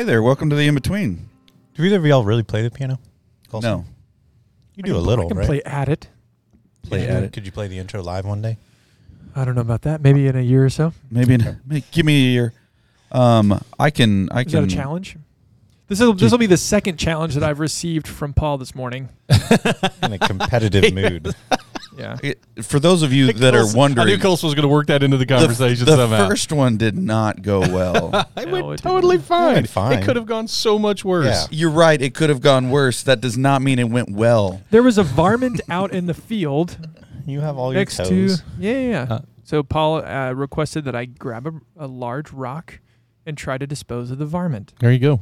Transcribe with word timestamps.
Hey 0.00 0.04
there, 0.06 0.22
welcome 0.22 0.48
to 0.48 0.56
the 0.56 0.66
in 0.66 0.74
between. 0.74 1.28
Do 1.74 1.84
either 1.84 1.96
of 1.96 2.06
y'all 2.06 2.24
really 2.24 2.42
play 2.42 2.62
the 2.62 2.70
piano? 2.70 2.98
Colson? 3.50 3.70
No, 3.70 3.84
You 4.74 4.82
do 4.82 4.96
a 4.96 4.98
little, 4.98 5.26
I 5.26 5.28
can 5.28 5.36
right? 5.36 5.46
play 5.46 5.62
at 5.62 5.90
it. 5.90 6.08
play 6.80 7.00
Could 7.00 7.10
at 7.10 7.18
you- 7.18 7.24
it. 7.26 7.32
Could 7.34 7.44
you 7.44 7.52
play 7.52 7.68
the 7.68 7.78
intro 7.78 8.02
live 8.02 8.24
one 8.24 8.40
day? 8.40 8.56
I 9.36 9.44
don't 9.44 9.54
know 9.54 9.60
about 9.60 9.82
that. 9.82 10.00
Maybe 10.00 10.26
in 10.26 10.36
a 10.36 10.40
year 10.40 10.64
or 10.64 10.70
so. 10.70 10.94
Maybe, 11.10 11.34
in, 11.34 11.60
may- 11.66 11.84
give 11.92 12.06
me 12.06 12.14
a 12.14 12.30
year. 12.32 12.54
Um, 13.12 13.62
I 13.78 13.90
can. 13.90 14.30
I 14.32 14.40
Is 14.40 14.52
can. 14.52 14.62
that 14.62 14.72
a 14.72 14.74
challenge? 14.74 15.16
This 15.88 16.00
will 16.00 16.14
this 16.14 16.30
will 16.32 16.38
be 16.38 16.46
the 16.46 16.56
second 16.56 16.96
challenge 16.96 17.34
that 17.34 17.44
I've 17.44 17.60
received 17.60 18.08
from 18.08 18.32
Paul 18.32 18.56
this 18.56 18.74
morning. 18.74 19.10
In 20.02 20.14
a 20.14 20.18
competitive 20.18 20.94
mood. 20.94 21.34
Yeah. 22.00 22.16
It- 22.22 22.64
For 22.64 22.80
those 22.80 23.02
of 23.02 23.12
you 23.12 23.32
that 23.32 23.54
are 23.54 23.58
Colson- 23.60 23.76
I 23.76 23.78
wondering, 23.78 24.06
knew 24.08 24.18
Colson 24.18 24.46
was 24.46 24.54
going 24.54 24.62
to 24.62 24.68
work 24.68 24.86
that 24.88 25.02
into 25.02 25.16
the 25.16 25.24
the, 25.24 25.34
conversation 25.34 25.84
the 25.86 25.96
somehow. 25.96 26.28
first 26.28 26.50
one 26.52 26.76
did 26.76 26.96
not 26.96 27.42
go 27.42 27.60
well. 27.60 28.26
it 28.36 28.46
No, 28.48 28.52
went 28.52 28.80
it 28.80 28.82
totally 28.82 29.16
didn't. 29.16 29.26
fine. 29.28 29.54
went 29.54 29.68
fine. 29.68 29.98
It 29.98 30.04
could 30.04 30.16
have 30.16 30.26
gone 30.26 30.48
so 30.48 30.78
much 30.78 31.04
worse. 31.04 31.26
Yeah. 31.26 31.46
You're 31.50 31.70
right. 31.70 32.00
It 32.00 32.14
could 32.14 32.28
have 32.30 32.40
gone 32.40 32.70
worse. 32.70 33.02
That 33.02 33.20
does 33.20 33.36
not 33.38 33.62
mean 33.62 33.78
it 33.78 33.88
went 33.90 34.10
well. 34.10 34.62
There 34.70 34.82
was 34.82 34.98
a 34.98 35.02
varmint 35.02 35.60
out 35.68 35.92
in 35.92 36.06
the 36.06 36.14
field 36.14 36.78
You 37.26 37.40
have 37.40 37.56
all 37.58 37.72
your 37.72 37.80
next 37.80 37.96
to 37.98 38.04
toes. 38.04 38.42
yeah 38.58 38.72
yeah. 38.72 38.88
yeah. 39.08 39.14
Uh. 39.14 39.20
so 39.44 39.62
Paul 39.62 40.04
uh, 40.04 40.32
requested 40.32 40.84
that 40.86 40.96
I 40.96 41.04
grab 41.04 41.46
a, 41.46 41.52
a 41.76 41.86
large 41.86 42.32
rock 42.32 42.80
and 43.26 43.36
try 43.36 43.58
to 43.58 43.66
dispose 43.66 44.10
of 44.10 44.18
the 44.18 44.26
varmint, 44.26 44.72
There 44.80 44.90
you 44.90 44.98
go. 44.98 45.20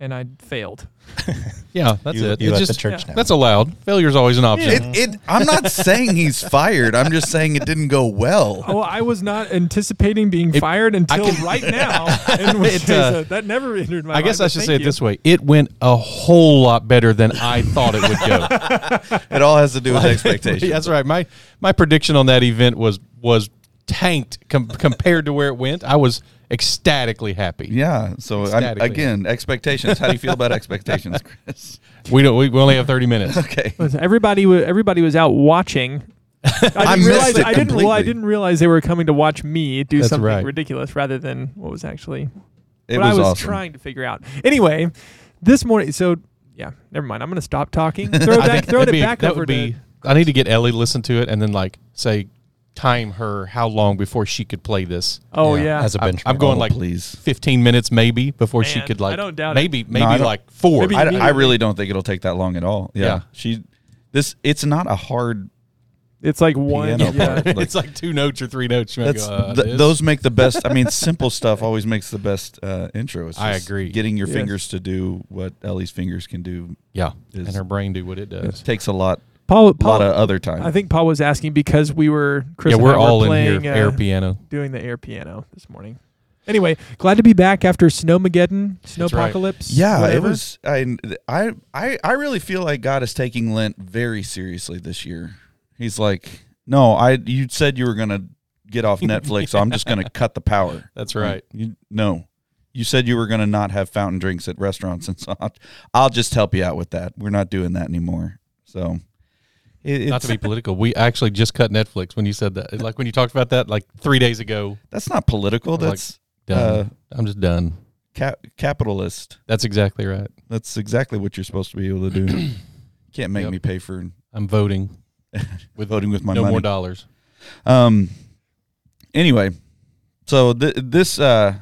And 0.00 0.12
I 0.14 0.26
failed. 0.38 0.86
Yeah, 1.72 1.98
that's 2.02 2.16
you, 2.16 2.30
it. 2.30 2.40
You 2.40 2.48
It's 2.48 2.52
let 2.54 2.58
just 2.60 2.72
the 2.72 2.76
church 2.78 3.02
yeah. 3.02 3.06
down. 3.08 3.16
that's 3.16 3.28
allowed. 3.28 3.76
Failure's 3.84 4.16
always 4.16 4.38
an 4.38 4.46
option. 4.46 4.70
It, 4.70 4.96
it. 4.96 5.20
I'm 5.28 5.44
not 5.44 5.70
saying 5.70 6.16
he's 6.16 6.42
fired. 6.42 6.94
I'm 6.94 7.12
just 7.12 7.30
saying 7.30 7.54
it 7.56 7.66
didn't 7.66 7.88
go 7.88 8.06
well. 8.06 8.64
Oh, 8.66 8.78
I 8.80 9.02
was 9.02 9.22
not 9.22 9.52
anticipating 9.52 10.30
being 10.30 10.54
It- 10.54 10.60
fired 10.60 10.94
until 10.94 11.26
can- 11.30 11.44
right 11.44 11.62
now. 11.70 12.06
In 12.40 12.60
which 12.60 12.76
It, 12.76 12.80
case, 12.80 12.90
uh, 12.90 12.94
uh, 13.18 13.22
that 13.24 13.44
never 13.44 13.76
entered 13.76 14.06
my 14.06 14.14
I 14.14 14.22
guess 14.22 14.38
mind, 14.38 14.46
I 14.46 14.48
should 14.48 14.58
thank 14.60 14.66
say 14.68 14.74
it 14.76 14.84
this 14.84 15.02
way: 15.02 15.18
it 15.22 15.42
went 15.42 15.70
a 15.82 15.94
whole 15.98 16.62
lot 16.62 16.88
better 16.88 17.12
than 17.12 17.32
I 17.32 17.60
thought 17.60 17.94
it 17.94 18.00
would 18.08 18.18
go. 19.20 19.26
It 19.36 19.42
all 19.42 19.58
has 19.58 19.74
to 19.74 19.82
do 19.82 19.92
with 19.92 20.06
expectations. 20.06 20.72
That's 20.72 20.88
right. 20.88 21.04
My 21.04 21.26
my 21.60 21.72
prediction 21.72 22.16
on 22.16 22.24
that 22.24 22.42
event 22.42 22.78
was 22.78 23.00
was 23.20 23.50
tanked 23.86 24.48
com- 24.48 24.68
compared 24.68 25.26
to 25.26 25.34
where 25.34 25.48
it 25.48 25.58
went. 25.58 25.84
I 25.84 25.96
was 25.96 26.22
ecstatically 26.50 27.32
happy. 27.32 27.68
Yeah. 27.70 28.14
So 28.18 28.40
I'm, 28.40 28.44
Ecstatically. 28.46 28.86
again, 28.86 29.26
expectations. 29.26 29.98
How 29.98 30.06
do 30.06 30.12
you 30.12 30.18
feel 30.18 30.32
about 30.32 30.52
expectations, 30.60 31.18
Chris? 31.22 31.80
We 32.10 32.22
don't. 32.22 32.36
We, 32.36 32.48
we 32.48 32.60
only 32.60 32.76
have 32.76 32.86
thirty 32.86 33.06
minutes. 33.06 33.36
Okay. 33.46 33.74
Listen, 33.78 34.00
everybody 34.00 34.46
was 34.46 34.62
everybody 34.64 35.02
was 35.02 35.14
out 35.16 35.30
watching. 35.30 36.02
I 36.44 36.50
didn't 36.60 36.76
I 36.76 36.96
missed 36.96 37.08
realize 37.08 37.38
it 37.38 37.46
I 37.46 37.54
didn't 37.54 37.74
well, 37.76 37.90
I 37.90 38.02
didn't 38.02 38.24
realize 38.26 38.60
they 38.60 38.66
were 38.68 38.80
coming 38.80 39.06
to 39.06 39.12
watch 39.12 39.42
me 39.42 39.82
do 39.84 39.98
That's 39.98 40.10
something 40.10 40.24
right. 40.24 40.44
ridiculous 40.44 40.94
rather 40.94 41.18
than 41.18 41.48
what 41.56 41.72
was 41.72 41.84
actually 41.84 42.28
It 42.86 42.98
what 42.98 43.06
was, 43.08 43.16
I 43.16 43.18
was 43.20 43.28
awesome. 43.32 43.46
trying 43.46 43.72
to 43.72 43.78
figure 43.80 44.04
out. 44.04 44.22
Anyway, 44.44 44.90
this 45.42 45.64
morning 45.64 45.90
so 45.92 46.16
yeah, 46.54 46.70
never 46.92 47.04
mind. 47.06 47.22
I'm 47.22 47.28
going 47.28 47.36
to 47.36 47.42
stop 47.42 47.70
talking. 47.70 48.10
Throw 48.12 48.34
it 48.34 48.38
back 48.40 48.64
throw 48.66 48.78
that'd 48.80 48.88
it 48.94 48.98
be- 48.98 49.02
back 49.02 49.18
that 49.20 49.32
over 49.32 49.40
would 49.40 49.48
to 49.48 49.54
be. 49.72 49.76
I 50.04 50.14
need 50.14 50.24
to 50.26 50.32
get 50.32 50.46
Ellie 50.46 50.70
to 50.70 50.76
listen 50.76 51.02
to 51.02 51.14
it 51.20 51.28
and 51.28 51.42
then 51.42 51.50
like 51.52 51.78
say 51.94 52.28
time 52.76 53.12
her 53.12 53.46
how 53.46 53.66
long 53.66 53.96
before 53.96 54.24
she 54.26 54.44
could 54.44 54.62
play 54.62 54.84
this. 54.84 55.20
Oh 55.32 55.56
yeah. 55.56 55.82
As 55.82 55.96
a 55.96 56.02
I'm- 56.04 56.14
benchmark. 56.14 56.22
I'm 56.26 56.36
going 56.38 56.56
Oh, 56.56 56.60
like 56.60 56.72
please. 56.72 57.14
15 57.16 57.62
minutes 57.62 57.90
maybe 57.90 58.30
before 58.30 58.62
she 58.62 58.80
could 58.82 59.00
like 59.00 59.14
I 59.14 59.16
don't 59.16 59.34
doubt 59.34 59.52
it. 59.52 59.54
maybe 59.60 59.82
maybe 59.84 60.04
I 60.04 60.16
like 60.18 60.48
4. 60.50 60.82
Maybe- 60.82 60.94
I, 60.96 61.26
I 61.26 61.28
really 61.30 61.58
don't 61.58 61.74
think 61.76 61.90
it'll 61.90 62.02
take 62.04 62.20
that 62.22 62.36
long 62.36 62.56
at 62.56 62.62
all. 62.62 62.92
Yeah. 62.94 63.04
Yeah. 63.04 63.20
She. 63.32 63.64
This. 64.12 64.36
It's 64.44 64.64
not 64.64 64.86
a 64.90 64.94
hard. 64.96 65.50
it's 66.22 66.40
like 66.40 66.56
one 66.56 66.98
yeah. 66.98 67.12
part. 67.12 67.46
it's 67.58 67.74
like 67.74 67.94
two 67.94 68.12
notes 68.12 68.40
or 68.40 68.46
three 68.46 68.66
notes. 68.68 68.96
You 68.96 69.04
That's 69.04 69.26
go, 69.26 69.32
uh, 69.34 69.54
th- 69.54 69.76
those 69.76 70.00
make 70.02 70.22
the 70.22 70.30
best. 70.30 70.62
I 70.64 70.72
mean, 70.72 70.86
simple 70.88 71.28
stuff 71.30 71.62
always 71.62 71.84
makes 71.86 72.10
the 72.10 72.18
best 72.18 72.58
uh, 72.62 72.88
intro. 72.94 73.28
It's 73.28 73.38
I 73.50 73.52
agree. 73.52 73.90
Getting 73.90 74.16
your 74.16 74.26
Yes. 74.28 74.36
fingers 74.36 74.68
to 74.68 74.80
do 74.80 75.24
what 75.28 75.52
Ellie's 75.62 75.90
fingers 75.90 76.26
can 76.26 76.42
do 76.42 76.76
yeah, 76.94 77.12
is- 77.34 77.46
and 77.48 77.56
her 77.56 77.64
brain 77.64 77.92
do 77.92 78.06
what 78.06 78.18
it 78.18 78.28
does. 78.30 78.60
It 78.60 78.64
takes 78.64 78.86
a 78.86 78.92
lot, 78.92 79.20
Paul, 79.46 79.70
a 79.70 79.84
lot 79.84 80.02
of 80.02 80.14
other 80.14 80.38
time. 80.38 80.62
I 80.62 80.72
think 80.72 80.90
Paul 80.90 81.06
was 81.06 81.20
asking 81.20 81.52
because 81.52 81.92
we 81.92 82.08
were 82.08 82.44
Chris 82.56 82.72
yeah, 82.76 82.82
we're 82.82 82.94
I 82.94 82.98
all 82.98 83.20
were 83.20 83.26
in 83.26 83.28
playing 83.28 83.60
here 83.62 83.72
uh, 83.72 83.76
air 83.76 83.92
piano. 83.92 84.38
doing 84.48 84.72
the 84.72 84.82
air 84.82 84.96
piano 84.96 85.46
this 85.54 85.68
morning. 85.68 85.98
Anyway, 86.46 86.76
glad 86.98 87.16
to 87.16 87.24
be 87.24 87.32
back 87.32 87.64
after 87.64 87.86
Snowmageddon, 87.86 88.80
That's 88.82 89.12
right. 89.12 89.32
Snowpocalypse. 89.32 89.68
Yeah, 89.72 90.00
whatever. 90.00 90.26
it 90.26 90.30
was. 90.30 90.58
I, 90.64 90.96
I, 91.26 91.52
I, 91.74 91.98
I 92.04 92.12
really 92.12 92.38
feel 92.38 92.62
like 92.62 92.82
God 92.82 93.02
is 93.02 93.12
taking 93.12 93.52
Lent 93.52 93.76
very 93.78 94.22
seriously 94.22 94.78
this 94.78 95.04
year. 95.04 95.34
He's 95.76 95.98
like, 95.98 96.46
no, 96.66 96.92
I. 96.92 97.12
You 97.12 97.48
said 97.50 97.78
you 97.78 97.84
were 97.84 97.94
gonna 97.94 98.24
get 98.70 98.84
off 98.84 99.00
Netflix, 99.02 99.50
so 99.50 99.58
I'm 99.58 99.70
just 99.70 99.86
gonna 99.86 100.08
cut 100.08 100.34
the 100.34 100.40
power. 100.40 100.90
That's 100.94 101.14
right. 101.16 101.44
You 101.52 101.74
no, 101.90 102.28
you 102.72 102.84
said 102.84 103.08
you 103.08 103.16
were 103.16 103.26
gonna 103.26 103.46
not 103.46 103.72
have 103.72 103.88
fountain 103.90 104.18
drinks 104.20 104.46
at 104.46 104.58
restaurants, 104.58 105.08
and 105.08 105.18
so 105.18 105.34
I'll, 105.40 105.52
I'll 105.94 106.10
just 106.10 106.34
help 106.34 106.54
you 106.54 106.62
out 106.62 106.76
with 106.76 106.90
that. 106.90 107.14
We're 107.16 107.30
not 107.30 107.50
doing 107.50 107.72
that 107.72 107.88
anymore. 107.88 108.38
So, 108.64 109.00
it, 109.86 110.08
Not 110.08 110.22
to 110.22 110.28
be 110.28 110.36
political, 110.46 110.76
we 110.76 110.94
actually 110.94 111.30
just 111.30 111.54
cut 111.54 111.70
Netflix 111.70 112.16
when 112.16 112.26
you 112.26 112.32
said 112.32 112.54
that. 112.54 112.80
Like 112.82 112.98
when 112.98 113.06
you 113.06 113.12
talked 113.12 113.32
about 113.32 113.50
that 113.50 113.68
like 113.68 113.84
three 113.98 114.18
days 114.18 114.40
ago. 114.40 114.78
that's 114.90 115.08
not 115.08 115.26
political. 115.26 115.72
Was 115.78 115.80
like, 115.82 115.90
That's 115.90 116.20
Done. 116.46 116.58
Uh, 116.58 116.88
I'm 117.12 117.26
just 117.26 117.40
done. 117.40 117.72
cap- 118.14 118.38
capitalist. 118.56 119.38
That's 119.46 119.64
exactly 119.64 120.06
right. 120.06 120.28
That's 120.48 120.76
exactly 120.76 121.18
what 121.18 121.36
you're 121.36 121.44
supposed 121.44 121.70
to 121.72 121.76
be 121.76 121.88
able 121.88 122.08
to 122.10 122.26
do. 122.26 122.50
Can't 123.12 123.32
make 123.32 123.42
Yep. 123.44 123.50
me 123.52 123.58
pay 123.58 123.78
for 123.78 124.04
I'm 124.32 124.46
voting 124.46 124.90
with 125.76 125.88
voting 125.94 126.10
with 126.10 126.22
my 126.22 126.34
no 126.34 126.42
money. 126.42 126.52
more 126.52 126.60
dollars. 126.60 127.06
Um. 127.64 128.10
Anyway, 129.14 129.50
so 130.26 130.52
th- 130.52 130.74
this. 130.76 131.18
Uh, 131.18 131.54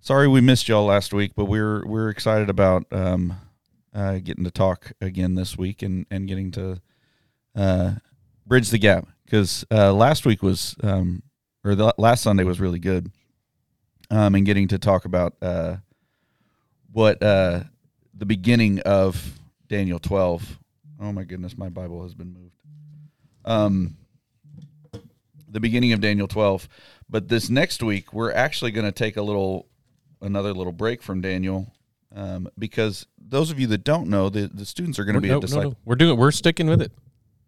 sorry 0.00 0.28
we 0.28 0.40
missed 0.40 0.68
y'all 0.68 0.84
last 0.86 1.12
week, 1.12 1.32
but 1.34 1.46
we're 1.46 1.84
we're 1.86 2.08
excited 2.10 2.48
about 2.50 2.84
um, 2.92 3.34
uh, 3.94 4.18
getting 4.18 4.44
to 4.44 4.50
talk 4.50 4.92
again 5.00 5.34
this 5.34 5.56
week 5.56 5.82
and 5.82 6.06
and 6.10 6.28
getting 6.28 6.50
to 6.52 6.80
uh, 7.54 7.92
bridge 8.46 8.70
the 8.70 8.78
gap 8.78 9.06
because 9.24 9.64
uh, 9.70 9.92
last 9.92 10.26
week 10.26 10.42
was 10.42 10.76
um, 10.82 11.22
or 11.64 11.74
the 11.74 11.94
last 11.98 12.22
Sunday 12.22 12.44
was 12.44 12.60
really 12.60 12.78
good. 12.78 13.10
Um, 14.12 14.34
and 14.34 14.44
getting 14.44 14.66
to 14.68 14.78
talk 14.78 15.04
about 15.04 15.34
uh, 15.40 15.76
what 16.90 17.22
uh, 17.22 17.60
the 18.12 18.26
beginning 18.26 18.80
of 18.80 19.38
Daniel 19.68 20.00
twelve. 20.00 20.58
Oh 21.00 21.12
my 21.12 21.22
goodness, 21.22 21.56
my 21.56 21.68
Bible 21.68 22.02
has 22.02 22.14
been 22.14 22.32
moved. 22.32 22.56
Um, 23.44 23.96
the 25.50 25.60
beginning 25.60 25.92
of 25.92 26.00
Daniel 26.00 26.28
12. 26.28 26.68
But 27.08 27.28
this 27.28 27.50
next 27.50 27.82
week, 27.82 28.12
we're 28.12 28.32
actually 28.32 28.70
going 28.70 28.86
to 28.86 28.92
take 28.92 29.16
a 29.16 29.22
little, 29.22 29.66
another 30.20 30.52
little 30.52 30.72
break 30.72 31.02
from 31.02 31.20
Daniel, 31.20 31.72
um, 32.14 32.48
because 32.58 33.06
those 33.18 33.50
of 33.50 33.58
you 33.60 33.66
that 33.68 33.84
don't 33.84 34.08
know, 34.08 34.28
the, 34.28 34.48
the 34.52 34.64
students 34.66 34.98
are 34.98 35.04
going 35.04 35.14
to 35.14 35.20
be 35.20 35.28
no, 35.28 35.38
a 35.38 35.40
disciple. 35.40 35.70
no. 35.70 35.76
We're 35.84 35.94
doing. 35.96 36.18
We're 36.18 36.30
sticking 36.32 36.66
with 36.68 36.82
it. 36.82 36.92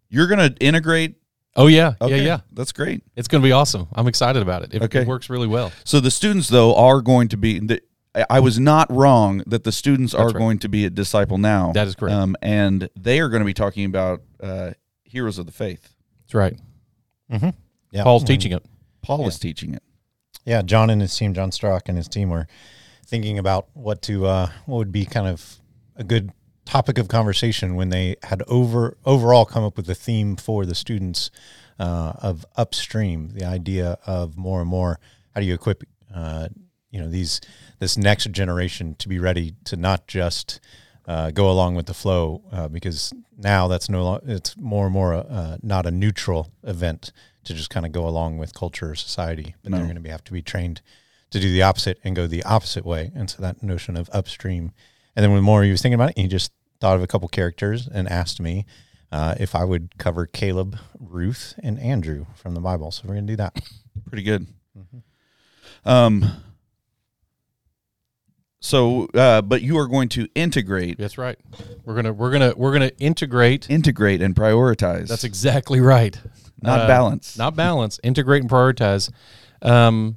You're 0.09 0.27
going 0.27 0.53
to 0.53 0.57
integrate. 0.65 1.15
Oh 1.55 1.67
yeah, 1.67 1.93
Okay, 2.01 2.17
yeah, 2.17 2.23
yeah. 2.23 2.39
that's 2.51 2.71
great. 2.71 3.03
It's 3.15 3.27
going 3.27 3.41
to 3.41 3.45
be 3.47 3.51
awesome. 3.51 3.87
I'm 3.93 4.07
excited 4.07 4.41
about 4.41 4.63
it. 4.63 4.73
It, 4.73 4.81
Okay. 4.83 5.01
it 5.01 5.07
works 5.07 5.29
really 5.29 5.47
well. 5.47 5.71
So 5.83 5.99
the 5.99 6.09
students, 6.09 6.47
though, 6.49 6.75
are 6.75 7.01
going 7.01 7.27
to 7.29 7.37
be. 7.37 7.59
The, 7.59 7.81
I- 8.15 8.25
I 8.29 8.39
was 8.39 8.59
not 8.59 8.91
wrong 8.91 9.43
that 9.47 9.63
the 9.63 9.71
students 9.71 10.13
are 10.13 10.27
right. 10.27 10.35
going 10.35 10.59
to 10.59 10.69
be 10.69 10.85
a 10.85 10.89
disciple 10.89 11.37
now. 11.37 11.71
That 11.73 11.87
is 11.87 11.95
correct. 11.95 12.13
Um, 12.15 12.35
and 12.41 12.89
they 12.95 13.19
are 13.19 13.29
going 13.29 13.41
to 13.41 13.45
be 13.45 13.53
talking 13.55 13.85
about 13.85 14.21
uh, 14.41 14.71
heroes 15.03 15.37
of 15.39 15.45
the 15.45 15.51
faith. 15.51 15.93
That's 16.21 16.33
right. 16.35 16.59
Mm-hmm. 17.31 17.49
Yeah. 17.91 18.03
Paul's 18.03 18.21
And, 18.23 18.27
teaching 18.27 18.51
it. 18.51 18.63
Paul 19.01 19.21
Yeah. 19.21 19.27
is 19.27 19.39
teaching 19.39 19.73
it. 19.75 19.83
Yeah, 20.45 20.61
John 20.63 20.89
and 20.89 21.01
his 21.01 21.15
team, 21.15 21.33
John 21.33 21.51
Strock 21.51 21.87
and 21.87 21.97
his 21.97 22.07
team 22.07 22.29
were 22.29 22.47
thinking 23.13 23.37
about 23.37 23.67
what 23.75 24.01
to 24.01 24.25
uh, 24.25 24.49
what 24.65 24.77
would 24.77 24.91
be 24.91 25.05
kind 25.05 25.27
of 25.27 25.59
a 25.95 26.03
good 26.03 26.31
topic 26.65 26.97
of 26.97 27.07
conversation 27.07 27.75
when 27.75 27.89
they 27.89 28.15
had 28.23 28.41
over 28.47 28.97
overall 29.05 29.45
come 29.45 29.63
up 29.63 29.77
with 29.77 29.87
a 29.87 29.93
theme 29.93 30.35
for 30.35 30.65
the 30.65 30.73
students 30.73 31.29
uh, 31.79 32.13
of 32.23 32.43
upstream, 32.55 33.29
the 33.35 33.45
idea 33.45 33.99
of 34.07 34.35
more 34.35 34.61
and 34.61 34.69
more 34.69 34.99
how 35.35 35.41
do 35.41 35.45
you 35.45 35.53
equip 35.53 35.83
uh, 36.11 36.47
you 36.89 36.99
know 36.99 37.07
these 37.07 37.39
this 37.77 37.95
next 37.99 38.31
generation 38.31 38.95
to 38.95 39.07
be 39.07 39.19
ready 39.19 39.53
to 39.63 39.75
not 39.75 40.07
just 40.07 40.59
uh, 41.05 41.29
go 41.29 41.51
along 41.51 41.75
with 41.75 41.85
the 41.85 41.93
flow 41.93 42.41
uh, 42.51 42.67
because 42.67 43.13
now 43.37 43.67
that's 43.67 43.89
no 43.89 44.03
lo- 44.03 44.21
it's 44.25 44.57
more 44.57 44.85
and 44.85 44.93
more 44.93 45.13
uh, 45.13 45.57
not 45.61 45.85
a 45.85 45.91
neutral 45.91 46.51
event 46.63 47.11
to 47.43 47.53
just 47.53 47.69
kind 47.69 47.85
of 47.85 47.91
go 47.91 48.07
along 48.07 48.39
with 48.39 48.55
culture 48.55 48.89
or 48.89 48.95
society, 48.95 49.53
but 49.61 49.71
they're 49.71 49.83
going 49.83 49.93
to 49.93 50.01
be, 50.01 50.09
have 50.09 50.23
to 50.23 50.33
be 50.33 50.41
trained 50.41 50.81
to 51.33 51.39
do 51.39 51.51
the 51.51 51.61
opposite 51.61 51.99
and 52.03 52.15
go 52.15 52.25
the 52.27 52.43
opposite 52.43 52.85
way. 52.85 53.11
And 53.13 53.29
so 53.29 53.41
that 53.41 53.61
notion 53.61 53.97
of 53.97 54.09
upstream, 54.13 54.71
and 55.15 55.23
then 55.23 55.31
when 55.33 55.43
more 55.43 55.63
he 55.63 55.71
was 55.71 55.81
thinking 55.81 55.95
about 55.95 56.11
it, 56.11 56.17
he 56.17 56.27
just 56.27 56.51
thought 56.79 56.95
of 56.95 57.03
a 57.03 57.07
couple 57.07 57.27
characters 57.27 57.87
and 57.87 58.07
asked 58.09 58.39
me 58.39 58.65
uh, 59.11 59.35
if 59.39 59.53
I 59.55 59.63
would 59.63 59.97
cover 59.97 60.25
Caleb, 60.25 60.77
Ruth, 60.99 61.53
and 61.61 61.77
Andrew 61.79 62.25
from 62.35 62.53
the 62.55 62.59
Bible. 62.61 62.91
So 62.91 63.03
we're 63.05 63.13
going 63.15 63.27
to 63.27 63.33
do 63.33 63.37
that. 63.37 63.59
Pretty 64.07 64.23
good. 64.23 64.47
Um. 65.85 66.25
So, 68.59 69.07
uh, 69.13 69.41
but 69.41 69.61
you 69.61 69.77
are 69.77 69.87
going 69.87 70.07
to 70.09 70.29
integrate, 70.35 70.97
That's 70.97 71.17
right. 71.17 71.37
We're 71.83 71.95
gonna 71.95 72.13
we're 72.13 72.31
gonna 72.31 72.53
we're 72.55 72.71
gonna 72.71 72.91
integrate. 72.97 73.69
integrate, 73.69 74.21
and 74.21 74.33
prioritize. 74.33 75.09
That's 75.09 75.25
exactly 75.25 75.81
right. 75.81 76.17
not 76.61 76.79
Uh, 76.81 76.87
balance. 76.87 77.37
Not 77.37 77.57
balance. 77.57 77.99
Integrate 78.03 78.41
and 78.41 78.49
prioritize. 78.49 79.11
Um, 79.61 80.15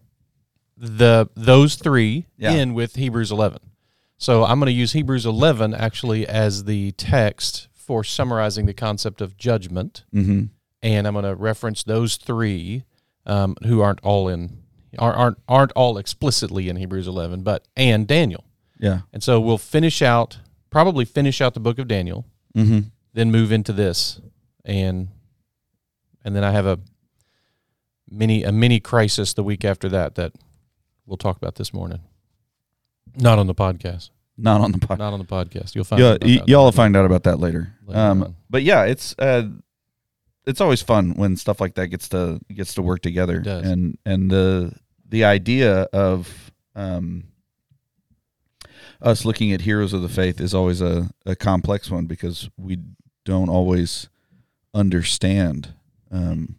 the 0.76 1.28
those 1.34 1.76
three 1.76 2.26
Yeah. 2.37 2.52
in 2.52 2.75
with 2.75 2.96
Hebrews 2.96 3.31
11. 3.32 3.58
So 4.19 4.44
I'm 4.44 4.58
going 4.58 4.67
to 4.67 4.73
use 4.73 4.93
Hebrews 4.93 5.26
11 5.26 5.75
actually 5.75 6.26
as 6.26 6.64
the 6.64 6.93
text 6.93 7.69
for 7.75 8.02
summarizing 8.02 8.67
the 8.67 8.75
concept 8.75 9.20
of 9.20 9.37
judgment, 9.37 10.05
Mm-hmm. 10.14 10.44
and 10.82 11.06
I'm 11.06 11.12
going 11.14 11.25
to 11.25 11.34
reference 11.34 11.82
those 11.82 12.17
three 12.17 12.84
um, 13.26 13.56
who 13.64 13.81
aren't 13.81 14.00
all 14.00 14.28
in 14.28 14.58
aren't 14.99 15.19
aren't 15.19 15.38
aren't 15.49 15.73
all 15.73 15.99
explicitly 15.99 16.69
in 16.69 16.76
Hebrews 16.76 17.06
11, 17.08 17.43
but 17.43 17.67
and 17.76 18.06
Daniel. 18.06 18.44
Yeah. 18.78 19.00
And 19.12 19.23
so 19.23 19.40
we'll 19.40 19.58
finish 19.58 20.00
out 20.02 20.38
probably 20.70 21.05
finish 21.05 21.40
out 21.40 21.55
the 21.55 21.61
book 21.61 21.78
of 21.78 21.88
Daniel, 21.88 22.25
Mm-hmm. 22.56 22.81
then 23.14 23.31
move 23.31 23.52
into 23.52 23.73
this, 23.73 24.20
and 24.64 25.08
and 26.25 26.34
then 26.37 26.43
I 26.44 26.50
have 26.52 26.67
a 26.67 26.78
mini 28.11 28.43
a 28.44 28.52
mini 28.52 28.81
crisis 28.81 29.32
the 29.34 29.43
week 29.44 29.64
after 29.64 29.88
that 29.90 30.14
that 30.14 30.32
we'll 31.06 31.16
talk 31.16 31.36
about 31.36 31.54
this 31.54 31.72
morning. 31.72 32.00
Not 33.16 33.38
on 33.38 33.46
the 33.46 33.54
podcast. 33.54 34.10
Not 34.36 34.60
on 34.60 34.72
the 34.72 34.78
podcast. 34.78 34.98
Not 34.98 35.12
on 35.14 35.18
the 35.18 35.24
podcast. 35.24 35.74
You'll 35.74 35.84
find. 35.84 36.02
About 36.02 36.24
y- 36.24 36.36
that 36.36 36.48
y'all 36.48 36.60
will 36.60 36.66
later. 36.66 36.76
find 36.76 36.96
out 36.96 37.06
about 37.06 37.22
that 37.22 37.40
later. 37.40 37.72
Later 37.86 37.98
Um, 38.00 38.36
but 38.50 38.62
yeah, 38.62 38.84
it's 38.84 39.14
uh, 39.18 39.48
it's 40.46 40.60
always 40.60 40.82
fun 40.82 41.14
when 41.14 41.36
stuff 41.36 41.60
like 41.60 41.74
that 41.76 41.88
gets 41.88 42.08
to 42.10 42.40
gets 42.52 42.74
to 42.74 42.82
work 42.82 43.00
together. 43.00 43.38
It 43.38 43.44
does. 43.44 43.66
And 43.66 43.96
and 44.04 44.30
the 44.30 44.72
the 45.08 45.24
idea 45.24 45.82
of 45.92 46.52
um, 46.74 47.24
us 49.00 49.24
looking 49.24 49.52
at 49.52 49.62
heroes 49.62 49.92
of 49.92 50.02
the 50.02 50.08
faith 50.08 50.40
is 50.40 50.52
always 50.54 50.80
a, 50.80 51.10
a 51.24 51.34
complex 51.36 51.90
one 51.90 52.06
because 52.06 52.50
we 52.56 52.78
don't 53.24 53.48
always 53.48 54.08
understand 54.74 55.72
um, 56.10 56.56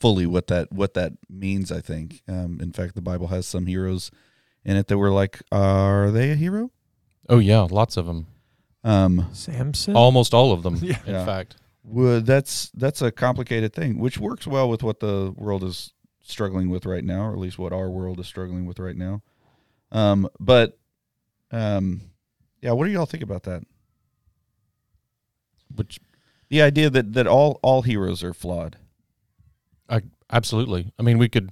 fully 0.00 0.26
what 0.26 0.46
that 0.48 0.72
what 0.72 0.94
that 0.94 1.12
means. 1.28 1.70
I 1.70 1.80
think. 1.80 2.22
Um, 2.28 2.58
in 2.60 2.72
fact, 2.72 2.94
the 2.94 3.02
Bible 3.02 3.28
has 3.28 3.46
some 3.46 3.66
heroes 3.66 4.10
in 4.64 4.76
it 4.76 4.88
that 4.88 4.98
were 4.98 5.10
like, 5.12 5.40
are 5.52 6.10
they 6.10 6.30
a 6.32 6.34
hero? 6.34 6.70
Oh 7.28 7.38
yeah, 7.38 7.60
lots 7.60 7.96
of 7.96 8.06
them. 8.06 8.26
Um, 8.82 9.28
Samson. 9.32 9.94
Almost 9.94 10.32
all 10.34 10.52
of 10.52 10.62
them. 10.62 10.76
Yeah. 10.82 10.98
In 11.06 11.12
Yeah. 11.12 11.24
fact. 11.26 11.56
would 11.84 12.24
that's 12.26 12.70
that's 12.74 13.02
a 13.02 13.12
complicated 13.12 13.72
thing, 13.74 13.98
which 13.98 14.18
works 14.18 14.46
well 14.46 14.68
with 14.70 14.82
what 14.82 15.00
the 15.00 15.32
world 15.36 15.62
is 15.62 15.92
struggling 16.22 16.70
with 16.70 16.86
right 16.86 17.04
now, 17.04 17.26
or 17.26 17.32
at 17.32 17.38
least 17.38 17.58
what 17.58 17.72
our 17.72 17.90
world 17.90 18.18
is 18.20 18.26
struggling 18.26 18.64
with 18.66 18.78
right 18.78 18.96
now. 18.96 19.22
Um, 19.92 20.28
but 20.38 20.78
um, 21.50 22.00
yeah, 22.62 22.72
what 22.72 22.86
do 22.86 22.90
y'all 22.92 23.06
think 23.06 23.22
about 23.22 23.42
that? 23.44 23.62
Which 25.74 26.00
The 26.48 26.62
idea 26.62 26.90
that 26.90 27.12
that 27.12 27.26
all 27.26 27.58
all 27.62 27.82
heroes 27.82 28.22
are 28.24 28.34
flawed. 28.34 28.76
Absolutely. 30.32 30.92
I 30.98 31.02
mean, 31.02 31.18
we 31.18 31.28
could 31.28 31.50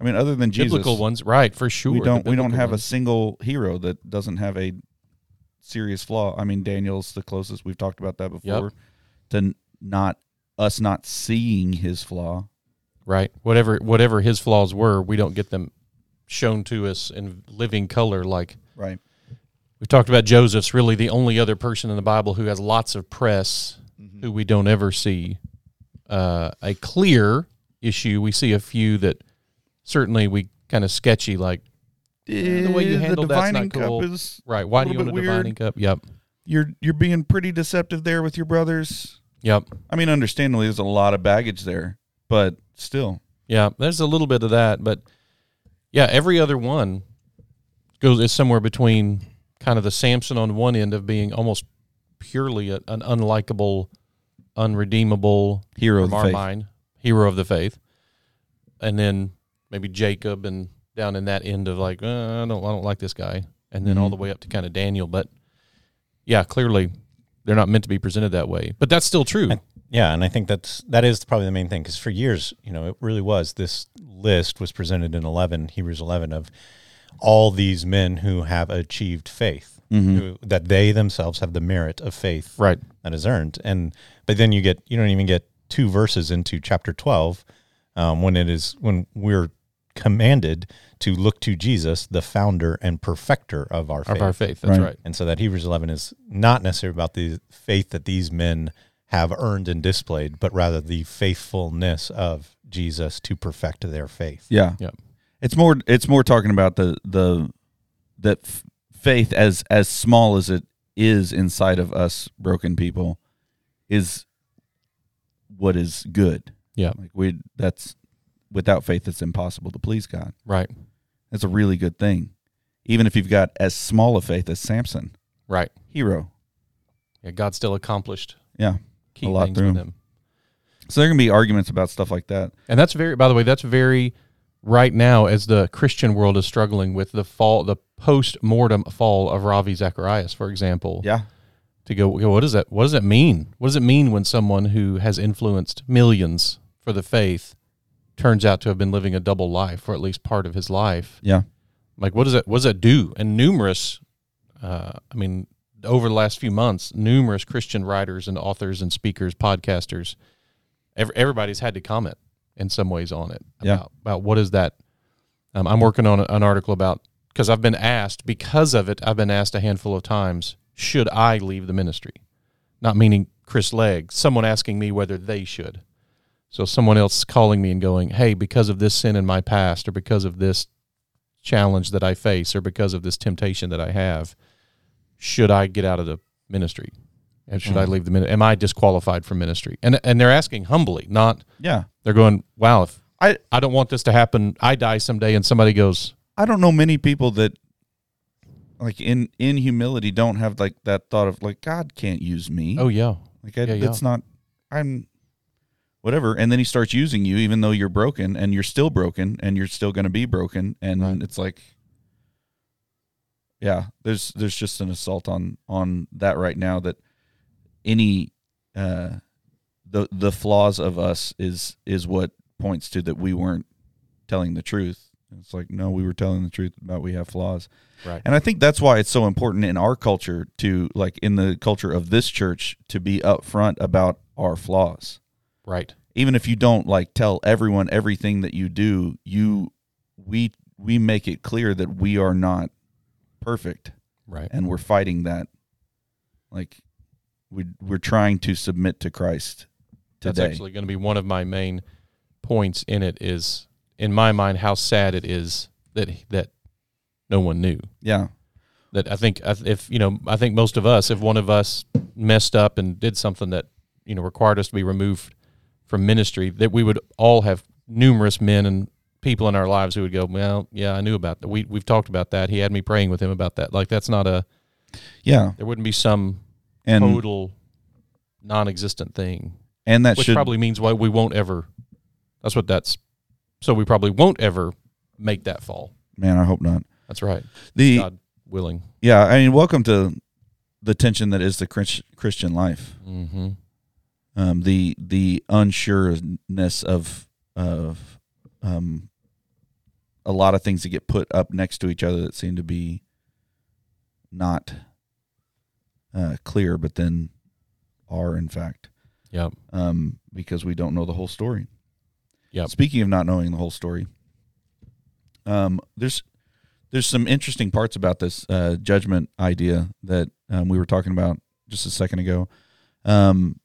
I 0.00 0.04
mean, 0.04 0.14
other 0.14 0.34
than 0.34 0.50
Jesus, 0.50 0.72
biblical 0.72 0.96
ones, 0.96 1.22
right? 1.22 1.54
For 1.54 1.68
sure. 1.68 1.92
we 1.92 2.00
don't 2.00 2.24
we 2.24 2.36
don't 2.36 2.52
have 2.52 2.72
a 2.72 2.78
single 2.78 3.36
hero 3.42 3.78
that 3.78 4.08
doesn't 4.08 4.36
have 4.36 4.56
a 4.56 4.72
serious 5.60 6.04
flaw. 6.04 6.36
I 6.38 6.44
mean, 6.44 6.62
Daniel's 6.62 7.12
the 7.12 7.22
closest 7.22 7.64
we've 7.64 7.78
talked 7.78 7.98
about 7.98 8.18
that 8.18 8.30
before. 8.30 8.72
To 9.30 9.54
not 9.80 10.18
us 10.56 10.80
not 10.80 11.04
seeing 11.04 11.72
his 11.72 12.02
flaw. 12.02 12.48
right. 13.06 13.30
Whatever 13.42 13.78
whatever 13.82 14.20
his 14.20 14.38
flaws 14.38 14.72
were, 14.72 15.02
we 15.02 15.16
don't 15.16 15.34
get 15.34 15.50
them 15.50 15.72
shown 16.26 16.62
to 16.62 16.86
us 16.86 17.10
in 17.10 17.42
living 17.48 17.88
color 17.88 18.22
like 18.24 18.56
Right. 18.76 18.98
We've 19.80 19.88
talked 19.88 20.08
about 20.08 20.24
Joseph's 20.24 20.74
really 20.74 20.94
the 20.94 21.10
only 21.10 21.38
other 21.38 21.56
person 21.56 21.90
in 21.90 21.96
the 21.96 22.02
Bible 22.02 22.34
who 22.34 22.44
has 22.44 22.58
lots 22.58 22.94
of 22.94 23.10
press 23.10 23.78
who 24.20 24.30
we 24.30 24.44
don't 24.44 24.66
ever 24.68 24.92
see 24.92 25.38
uh, 26.08 26.50
a 26.62 26.74
clear 26.74 27.46
issue. 27.80 28.20
We 28.20 28.32
see 28.32 28.52
a 28.52 28.60
few 28.60 28.98
that 28.98 29.22
certainly 29.84 30.28
we 30.28 30.48
kind 30.68 30.84
of 30.84 30.90
sketchy, 30.90 31.36
like 31.36 31.62
Yeah, 32.26 32.62
the 32.62 32.70
way 32.72 32.86
you 32.88 32.96
Eh, 32.96 33.00
handled 33.00 33.28
that's 33.28 33.52
not 33.52 33.70
cool. 33.72 34.00
right. 34.46 34.64
Why 34.68 34.84
do 34.84 34.90
you 34.92 34.98
want 34.98 35.10
a 35.10 35.12
bit 35.12 35.22
divining 35.22 35.54
cup? 35.54 35.74
Yep, 35.78 36.00
you're 36.44 36.70
you're 36.80 36.92
being 36.94 37.24
pretty 37.24 37.52
deceptive 37.52 38.04
there 38.04 38.22
with 38.22 38.36
your 38.36 38.46
brothers. 38.46 39.20
yep, 39.42 39.64
I 39.90 39.96
mean, 39.96 40.08
understandably, 40.08 40.66
there's 40.66 40.78
a 40.78 40.84
lot 40.84 41.14
of 41.14 41.22
baggage 41.22 41.62
there, 41.62 41.98
but 42.28 42.56
still, 42.74 43.20
yeah. 43.46 43.70
There's 43.78 44.00
a 44.00 44.06
little 44.06 44.26
bit 44.26 44.42
of 44.42 44.50
that, 44.50 44.82
but 44.84 45.00
yeah, 45.92 46.06
every 46.10 46.38
other 46.38 46.58
one 46.58 47.02
goes 48.00 48.20
is 48.20 48.30
somewhere 48.32 48.60
between 48.60 49.22
kind 49.60 49.78
of 49.78 49.84
the 49.84 49.90
Samson 49.90 50.36
on 50.38 50.54
one 50.54 50.76
end 50.76 50.92
of 50.94 51.06
being 51.06 51.32
almost 51.32 51.64
purely 52.18 52.68
a, 52.70 52.76
an 52.88 53.00
unlikable, 53.00 53.88
unredeemable 54.56 55.64
hero 55.76 56.04
of 56.04 56.12
our 56.12 56.24
faith. 56.24 56.32
mind, 56.32 56.66
hero 56.98 57.28
of 57.28 57.36
the 57.36 57.44
faith, 57.44 57.78
and 58.80 58.98
then 58.98 59.32
maybe 59.70 59.88
Jacob, 59.88 60.44
and 60.44 60.68
down 60.96 61.16
in 61.16 61.24
that 61.26 61.44
end 61.44 61.68
of 61.68 61.78
like, 61.78 62.02
uh, 62.02 62.06
I 62.42 62.46
don't, 62.46 62.64
I 62.64 62.68
don't 62.68 62.84
like 62.84 62.98
this 62.98 63.14
guy, 63.14 63.42
and 63.72 63.86
then 63.86 63.98
all 63.98 64.08
Mhm. 64.08 64.12
the 64.12 64.16
way 64.16 64.30
up 64.30 64.40
to 64.40 64.48
kind 64.48 64.66
of 64.66 64.72
Daniel. 64.72 65.06
But 65.06 65.28
yeah, 66.24 66.44
clearly 66.44 66.90
they're 67.44 67.56
not 67.56 67.68
meant 67.68 67.84
to 67.84 67.88
be 67.88 67.98
presented 67.98 68.30
that 68.32 68.48
way. 68.48 68.72
But 68.78 68.90
that's 68.90 69.06
still 69.06 69.24
true. 69.24 69.48
And- 69.50 69.60
Yeah, 69.90 70.12
and 70.12 70.22
I 70.22 70.28
think 70.28 70.48
that's 70.48 70.82
that 70.88 71.02
is 71.02 71.24
probably 71.24 71.46
the 71.46 71.50
main 71.52 71.68
thing 71.70 71.82
because 71.82 71.96
for 71.96 72.10
years, 72.10 72.52
you 72.62 72.72
know, 72.72 72.88
it 72.88 72.96
really 73.00 73.22
was 73.22 73.54
this 73.54 73.86
list 73.98 74.60
was 74.60 74.70
presented 74.70 75.14
in 75.14 75.24
eleven 75.24 75.68
Hebrews 75.68 75.98
eleven 76.00 76.30
of 76.30 76.50
all 77.20 77.50
these 77.50 77.86
men 77.86 78.18
who 78.18 78.42
have 78.42 78.68
achieved 78.68 79.30
faith, 79.30 79.80
Mhm. 79.90 80.18
who, 80.18 80.38
that 80.46 80.68
they 80.68 80.92
themselves 80.92 81.38
have 81.38 81.54
the 81.54 81.60
merit 81.62 82.02
of 82.02 82.12
faith 82.12 82.54
right. 82.58 82.78
that 83.02 83.14
is 83.14 83.24
earned, 83.24 83.58
and 83.64 83.94
but 84.26 84.36
then 84.36 84.52
you 84.52 84.60
get 84.60 84.82
you 84.88 84.98
don't 84.98 85.08
even 85.08 85.24
get 85.24 85.48
two 85.68 85.88
verses 85.88 86.30
into 86.30 86.60
chapter 86.60 86.92
twelve 86.92 87.44
um, 87.96 88.22
when 88.22 88.36
it 88.36 88.48
is 88.48 88.76
when 88.80 89.06
we're 89.14 89.50
commanded 89.94 90.70
to 91.00 91.12
look 91.14 91.40
to 91.40 91.56
Jesus, 91.56 92.06
the 92.06 92.22
founder 92.22 92.78
and 92.80 93.02
perfecter 93.02 93.64
of 93.70 93.90
our 93.90 94.04
faith. 94.04 94.16
Of 94.16 94.22
our 94.22 94.32
faith. 94.32 94.60
That's 94.60 94.78
Right. 94.78 94.84
right. 94.86 94.96
And 95.04 95.14
so 95.16 95.24
that 95.24 95.38
Hebrews 95.40 95.64
11 95.64 95.90
is 95.90 96.14
not 96.28 96.62
necessarily 96.62 96.94
about 96.94 97.14
the 97.14 97.40
faith 97.50 97.90
that 97.90 98.04
these 98.04 98.30
men 98.30 98.70
have 99.06 99.32
earned 99.36 99.66
and 99.68 99.82
displayed, 99.82 100.38
but 100.38 100.52
rather 100.52 100.80
the 100.80 101.02
faithfulness 101.04 102.10
of 102.10 102.56
Jesus 102.68 103.18
to 103.20 103.34
perfect 103.34 103.90
their 103.90 104.06
faith. 104.08 104.46
Yeah, 104.48 104.74
Yep. 104.78 104.94
It's 105.40 105.56
more. 105.56 105.76
It's 105.86 106.08
more 106.08 106.22
talking 106.24 106.50
about 106.50 106.76
the 106.76 106.96
the 107.04 107.50
that 108.18 108.40
f- 108.44 108.64
faith 109.00 109.32
as 109.32 109.62
as 109.70 109.88
small 109.88 110.36
as 110.36 110.50
it 110.50 110.64
is 110.96 111.32
inside 111.32 111.78
of 111.78 111.92
us 111.92 112.28
broken 112.38 112.74
people 112.76 113.18
is 113.88 114.26
what 115.58 115.76
is 115.76 116.06
good. 116.10 116.52
Yeah. 116.74 116.92
Like 116.96 117.10
we 117.12 117.38
that's 117.56 117.96
without 118.50 118.84
faith 118.84 119.06
it's 119.06 119.20
impossible 119.20 119.70
to 119.72 119.78
please 119.78 120.06
God. 120.06 120.32
Right. 120.46 120.70
That's 121.30 121.44
a 121.44 121.48
really 121.48 121.76
good 121.76 121.98
thing. 121.98 122.30
Even 122.86 123.06
if 123.06 123.14
you've 123.14 123.28
got 123.28 123.50
as 123.60 123.74
small 123.74 124.16
a 124.16 124.22
faith 124.22 124.48
as 124.48 124.58
Samson, 124.60 125.14
Right. 125.46 125.70
hero. 125.88 126.30
Yeah. 127.22 127.32
God 127.32 127.54
still 127.54 127.74
accomplished 127.74 128.36
Yeah. 128.58 128.78
key 129.14 129.26
A 129.26 129.30
lot 129.30 129.54
through 129.54 129.70
him. 129.70 129.76
him. 129.76 129.94
So 130.88 131.00
there 131.02 131.10
can 131.10 131.18
be 131.18 131.28
arguments 131.28 131.68
about 131.68 131.90
stuff 131.90 132.10
like 132.10 132.28
that. 132.28 132.52
And 132.68 132.80
that's 132.80 132.94
very, 132.94 133.14
by 133.14 133.28
the 133.28 133.34
way, 133.34 133.42
that's 133.42 133.60
very 133.62 134.14
right 134.62 134.94
now 134.94 135.26
as 135.26 135.46
the 135.46 135.68
Christian 135.68 136.14
world 136.14 136.36
is 136.38 136.46
struggling 136.46 136.94
with 136.94 137.12
the 137.12 137.24
fall, 137.24 137.62
the 137.64 137.76
post 137.98 138.38
mortem 138.42 138.84
fall 138.84 139.28
of 139.28 139.44
Ravi 139.44 139.74
Zacharias, 139.74 140.32
for 140.32 140.48
example. 140.50 141.02
Yeah. 141.04 141.22
To 141.88 141.94
go, 141.94 142.06
what 142.08 142.40
does 142.40 142.52
that? 142.52 142.70
What 142.70 142.82
does 142.82 142.92
that 142.92 143.02
mean? 143.02 143.54
What 143.56 143.68
does 143.68 143.76
it 143.76 143.80
mean 143.82 144.10
when 144.10 144.24
someone 144.24 144.66
who 144.66 144.96
has 144.98 145.18
influenced 145.18 145.82
millions 145.88 146.58
for 146.82 146.92
the 146.92 147.02
faith 147.02 147.54
turns 148.14 148.44
out 148.44 148.60
to 148.60 148.68
have 148.68 148.76
been 148.76 148.90
living 148.90 149.14
a 149.14 149.20
double 149.20 149.50
life, 149.50 149.88
or 149.88 149.94
at 149.94 150.00
least 150.00 150.22
part 150.22 150.44
of 150.44 150.54
his 150.54 150.68
life? 150.68 151.18
Yeah. 151.22 151.42
Like, 151.96 152.14
what 152.14 152.24
does 152.24 152.34
that? 152.34 152.46
What 152.46 152.58
does 152.58 152.64
that 152.64 152.82
do? 152.82 153.14
And 153.16 153.36
numerous, 153.38 154.00
uh, 154.62 154.92
I 155.10 155.14
mean, 155.14 155.46
over 155.82 156.08
the 156.08 156.14
last 156.14 156.38
few 156.38 156.50
months, 156.50 156.94
numerous 156.94 157.44
Christian 157.46 157.84
writers 157.86 158.28
and 158.28 158.36
authors 158.36 158.82
and 158.82 158.92
speakers, 158.92 159.34
podcasters, 159.34 160.14
ev- 160.94 161.10
everybody's 161.16 161.60
had 161.60 161.72
to 161.74 161.80
comment 161.80 162.18
in 162.54 162.68
some 162.68 162.90
ways 162.90 163.12
on 163.12 163.30
it 163.30 163.42
Yeah. 163.62 163.74
about 163.76 163.92
about 164.02 164.22
what 164.22 164.36
is 164.36 164.50
that. 164.50 164.74
Um, 165.54 165.66
I'm 165.66 165.80
working 165.80 166.06
on 166.06 166.20
an 166.20 166.42
article 166.42 166.74
about 166.74 167.00
because 167.28 167.48
I've 167.48 167.62
been 167.62 167.74
asked 167.74 168.26
because 168.26 168.74
of 168.74 168.90
it. 168.90 169.00
I've 169.02 169.16
been 169.16 169.30
asked 169.30 169.54
a 169.54 169.60
handful 169.60 169.96
of 169.96 170.02
times, 170.02 170.56
should 170.78 171.08
I 171.10 171.38
leave 171.38 171.66
the 171.66 171.72
ministry? 171.72 172.12
Not 172.80 172.96
meaning 172.96 173.26
Chris 173.44 173.72
Legg. 173.72 174.12
Someone 174.12 174.44
asking 174.44 174.78
me 174.78 174.92
whether 174.92 175.18
they 175.18 175.44
should. 175.44 175.80
So 176.50 176.64
someone 176.64 176.96
else 176.96 177.24
calling 177.24 177.60
me 177.60 177.70
and 177.72 177.80
going, 177.80 178.10
"Hey, 178.10 178.32
because 178.34 178.68
of 178.68 178.78
this 178.78 178.94
sin 178.94 179.16
in 179.16 179.26
my 179.26 179.40
past, 179.40 179.88
or 179.88 179.92
because 179.92 180.24
of 180.24 180.38
this 180.38 180.68
challenge 181.42 181.90
that 181.90 182.02
I 182.04 182.14
face, 182.14 182.54
or 182.54 182.60
because 182.60 182.94
of 182.94 183.02
this 183.02 183.16
temptation 183.16 183.70
that 183.70 183.80
I 183.80 183.90
have, 183.90 184.36
should 185.16 185.50
I 185.50 185.66
get 185.66 185.84
out 185.84 185.98
of 186.00 186.06
the 186.06 186.20
ministry? 186.48 186.90
And 187.46 187.60
should 187.60 187.76
I 187.76 187.82
Mm-hmm. 187.82 187.92
leave 187.92 188.04
the 188.04 188.10
ministry? 188.10 188.32
Am 188.32 188.42
I 188.42 188.54
disqualified 188.54 189.24
from 189.24 189.38
ministry?" 189.38 189.78
And 189.82 189.98
and 190.04 190.20
they're 190.20 190.30
asking 190.30 190.64
humbly, 190.66 191.06
not 191.10 191.42
Yeah. 191.58 191.84
they're 192.04 192.12
going, 192.14 192.44
"Wow, 192.56 192.84
if 192.84 193.00
I 193.20 193.38
I 193.50 193.58
don't 193.60 193.72
want 193.72 193.88
this 193.88 194.02
to 194.04 194.12
happen, 194.12 194.56
I 194.60 194.76
die 194.76 194.98
someday," 194.98 195.34
and 195.34 195.44
somebody 195.44 195.72
goes, 195.72 196.14
I 196.36 196.44
don't 196.44 196.60
know 196.60 196.70
many 196.70 196.98
people 196.98 197.32
that 197.32 197.58
like 198.80 199.00
in 199.00 199.28
in 199.38 199.56
humility 199.58 200.10
don't 200.10 200.36
have 200.36 200.58
like 200.60 200.74
that 200.84 201.10
thought 201.10 201.28
of 201.28 201.42
like 201.42 201.60
God 201.60 201.94
can't 201.94 202.22
use 202.22 202.50
me. 202.50 202.76
"Oh 202.78 202.88
yeah, 202.88 203.16
like 203.42 203.56
I, 203.58 203.64
yeah, 203.64 203.74
yeah. 203.74 203.94
not 204.02 204.22
I'm 204.70 205.06
whatever 206.00 206.32
and 206.34 206.50
then 206.52 206.58
he 206.60 206.64
starts 206.64 206.94
using 206.94 207.24
you 207.24 207.36
even 207.36 207.60
though 207.60 207.72
you're 207.72 207.88
broken 207.88 208.36
and 208.36 208.54
you're 208.54 208.62
still 208.62 208.88
broken 208.88 209.36
and 209.40 209.56
you're 209.56 209.66
still 209.66 209.90
going 209.90 210.04
to 210.04 210.08
be 210.10 210.24
broken 210.26 210.76
and 210.80 211.02
Right. 211.02 211.20
it's 211.22 211.36
like 211.36 211.60
yeah 213.60 213.86
there's 214.04 214.30
there's 214.36 214.54
just 214.56 214.80
an 214.80 214.90
assault 214.90 215.28
on 215.28 215.58
on 215.68 216.06
that 216.12 216.38
right 216.38 216.56
now 216.56 216.78
that 216.80 216.96
any 217.84 218.32
uh 218.76 219.16
the 219.90 220.08
the 220.12 220.30
flaws 220.32 220.78
of 220.78 220.98
us 220.98 221.34
is 221.38 221.76
is 221.84 222.06
what 222.06 222.30
points 222.60 222.88
to 222.90 223.02
that 223.02 223.18
we 223.18 223.32
weren't 223.34 223.66
telling 224.28 224.54
the 224.54 224.62
truth 224.62 225.07
it's 225.38 225.52
like 225.52 225.70
no 225.70 225.90
we 225.90 226.02
were 226.04 226.12
telling 226.14 226.42
the 226.42 226.50
truth 226.50 226.72
about 226.82 227.02
we 227.02 227.12
have 227.12 227.28
flaws 227.28 227.68
Right. 228.04 228.22
and 228.24 228.34
i 228.34 228.38
think 228.38 228.60
that's 228.60 228.80
why 228.80 228.98
it's 228.98 229.10
so 229.10 229.26
important 229.26 229.64
in 229.64 229.76
our 229.76 229.94
culture 229.96 230.48
to 230.58 230.88
like 230.94 231.18
in 231.18 231.36
the 231.36 231.56
culture 231.60 231.92
of 231.92 232.10
this 232.10 232.28
church 232.28 232.76
to 232.88 232.98
be 233.00 233.18
upfront 233.20 233.76
about 233.80 234.18
our 234.36 234.56
flaws 234.56 235.20
Right. 235.66 235.94
even 236.14 236.34
if 236.34 236.48
you 236.48 236.56
don't 236.56 236.86
like 236.86 237.12
tell 237.14 237.40
everyone 237.42 237.88
everything 237.92 238.40
that 238.40 238.54
you 238.54 238.68
do 238.68 239.18
you 239.24 239.72
we 240.16 240.52
we 240.78 240.98
make 240.98 241.26
it 241.28 241.42
clear 241.42 241.74
that 241.74 241.96
we 241.96 242.16
are 242.16 242.34
not 242.34 242.70
perfect 243.40 243.92
Right. 244.26 244.48
and 244.50 244.66
we're 244.68 244.78
fighting 244.78 245.24
that 245.24 245.46
like 246.50 246.78
we 247.50 247.64
we're 247.80 247.98
trying 247.98 248.38
to 248.40 248.54
submit 248.54 249.00
to 249.00 249.10
Christ 249.10 249.66
That's 250.20 250.38
actually 250.38 250.70
going 250.70 250.82
to 250.84 250.88
be 250.88 250.96
one 250.96 251.16
of 251.16 251.24
my 251.24 251.44
main 251.44 251.82
points 252.42 252.82
in 252.88 253.02
it 253.02 253.18
is 253.20 253.67
in 253.98 254.12
my 254.12 254.32
mind 254.32 254.58
how 254.58 254.74
sad 254.74 255.14
it 255.14 255.24
is 255.24 255.68
that 255.94 256.08
that 256.30 256.50
no 257.30 257.40
one 257.40 257.60
knew. 257.60 257.78
yeah 258.00 258.28
That 258.92 259.10
I 259.10 259.16
think 259.16 259.40
if 259.44 259.90
you 259.90 259.98
know 259.98 260.18
I 260.26 260.36
think 260.36 260.54
most 260.54 260.76
of 260.76 260.86
us 260.86 261.10
if 261.10 261.20
one 261.20 261.36
of 261.36 261.50
us 261.50 261.84
messed 262.14 262.56
up 262.56 262.78
and 262.78 262.98
did 262.98 263.16
something 263.16 263.50
that 263.50 263.66
you 264.04 264.14
know 264.14 264.22
required 264.22 264.58
us 264.58 264.68
to 264.68 264.74
be 264.74 264.82
removed 264.82 265.34
from 265.86 266.06
ministry 266.06 266.50
that 266.50 266.72
we 266.72 266.82
would 266.82 266.98
all 267.16 267.42
have 267.42 267.64
numerous 267.86 268.40
men 268.40 268.66
and 268.66 268.90
people 269.20 269.48
in 269.48 269.56
our 269.56 269.66
lives 269.66 269.94
who 269.94 270.02
would 270.02 270.12
go 270.12 270.24
well 270.26 270.68
yeah 270.72 270.94
I 270.94 271.00
knew 271.00 271.14
about 271.14 271.40
that 271.40 271.48
we 271.48 271.64
we've 271.68 271.84
talked 271.84 272.08
about 272.08 272.30
that 272.30 272.50
he 272.50 272.58
had 272.58 272.72
me 272.72 272.82
praying 272.82 273.10
with 273.10 273.20
him 273.20 273.30
about 273.30 273.56
that 273.56 273.72
like 273.72 273.88
that's 273.88 274.08
not 274.08 274.26
a 274.26 274.44
yeah 275.22 275.52
there 275.56 275.66
wouldn't 275.66 275.84
be 275.84 275.92
some 275.92 276.40
and 276.86 277.02
total 277.04 277.52
non-existent 278.42 279.14
thing 279.14 279.54
and 279.88 280.04
that 280.06 280.16
which 280.16 280.26
should 280.26 280.34
probably 280.34 280.58
means 280.58 280.78
why 280.80 280.92
we 280.92 281.08
won't 281.08 281.34
ever. 281.34 281.66
That's 282.42 282.54
what 282.54 282.66
that's. 282.66 282.98
So 283.60 283.74
we 283.74 283.84
probably 283.84 284.10
won't 284.10 284.40
ever 284.40 284.72
make 285.18 285.44
that 285.44 285.62
fall. 285.62 285.92
man 286.16 286.36
I 286.38 286.44
hope 286.44 286.60
not 286.60 286.82
That's 287.08 287.22
right. 287.22 287.42
the 287.74 287.98
God 287.98 288.18
willing. 288.46 288.82
yeah 289.02 289.24
I 289.24 289.38
mean 289.38 289.52
welcome 289.52 289.82
to 289.84 290.14
the 290.82 290.94
tension 290.94 291.30
that 291.30 291.40
is 291.42 291.56
the 291.58 291.66
Christian 291.66 292.54
life 292.54 292.94
Mm-hmm. 293.06 293.48
um 294.36 294.62
the 294.62 294.94
the 294.98 295.42
unsureness 295.48 296.84
of 296.84 297.28
of 297.56 298.18
um 298.62 299.08
a 300.24 300.32
lot 300.32 300.54
of 300.54 300.62
things 300.62 300.82
that 300.82 300.90
get 300.90 301.06
put 301.08 301.26
up 301.32 301.52
next 301.52 301.78
to 301.78 301.88
each 301.88 302.02
other 302.04 302.20
that 302.22 302.34
seem 302.34 302.54
to 302.56 302.62
be 302.62 303.02
not 304.30 304.74
uh, 306.14 306.36
clear, 306.44 306.76
but 306.76 306.96
then 306.96 307.30
are 308.10 308.36
in 308.36 308.48
fact, 308.48 308.88
Yep. 309.30 309.54
um, 309.72 310.18
because 310.34 310.64
we 310.66 310.74
don't 310.74 310.94
know 310.94 311.04
the 311.06 311.14
whole 311.14 311.28
story. 311.28 311.66
Yep. 312.50 312.68
Speaking 312.70 313.02
of 313.02 313.08
not 313.08 313.26
knowing 313.26 313.50
the 313.50 313.56
whole 313.56 313.70
story, 313.70 314.06
um, 315.46 315.80
there's 315.96 316.22
there's 316.90 317.06
some 317.06 317.26
interesting 317.26 317.70
parts 317.70 317.96
about 317.96 318.18
this 318.18 318.46
uh, 318.48 318.76
judgment 318.76 319.28
idea 319.38 319.90
that 320.02 320.30
um, 320.50 320.68
we 320.68 320.78
were 320.78 320.86
talking 320.86 321.12
about 321.12 321.38
just 321.68 321.86
a 321.86 321.90
second 321.90 322.18
ago. 322.20 322.48
Um, 323.04 323.60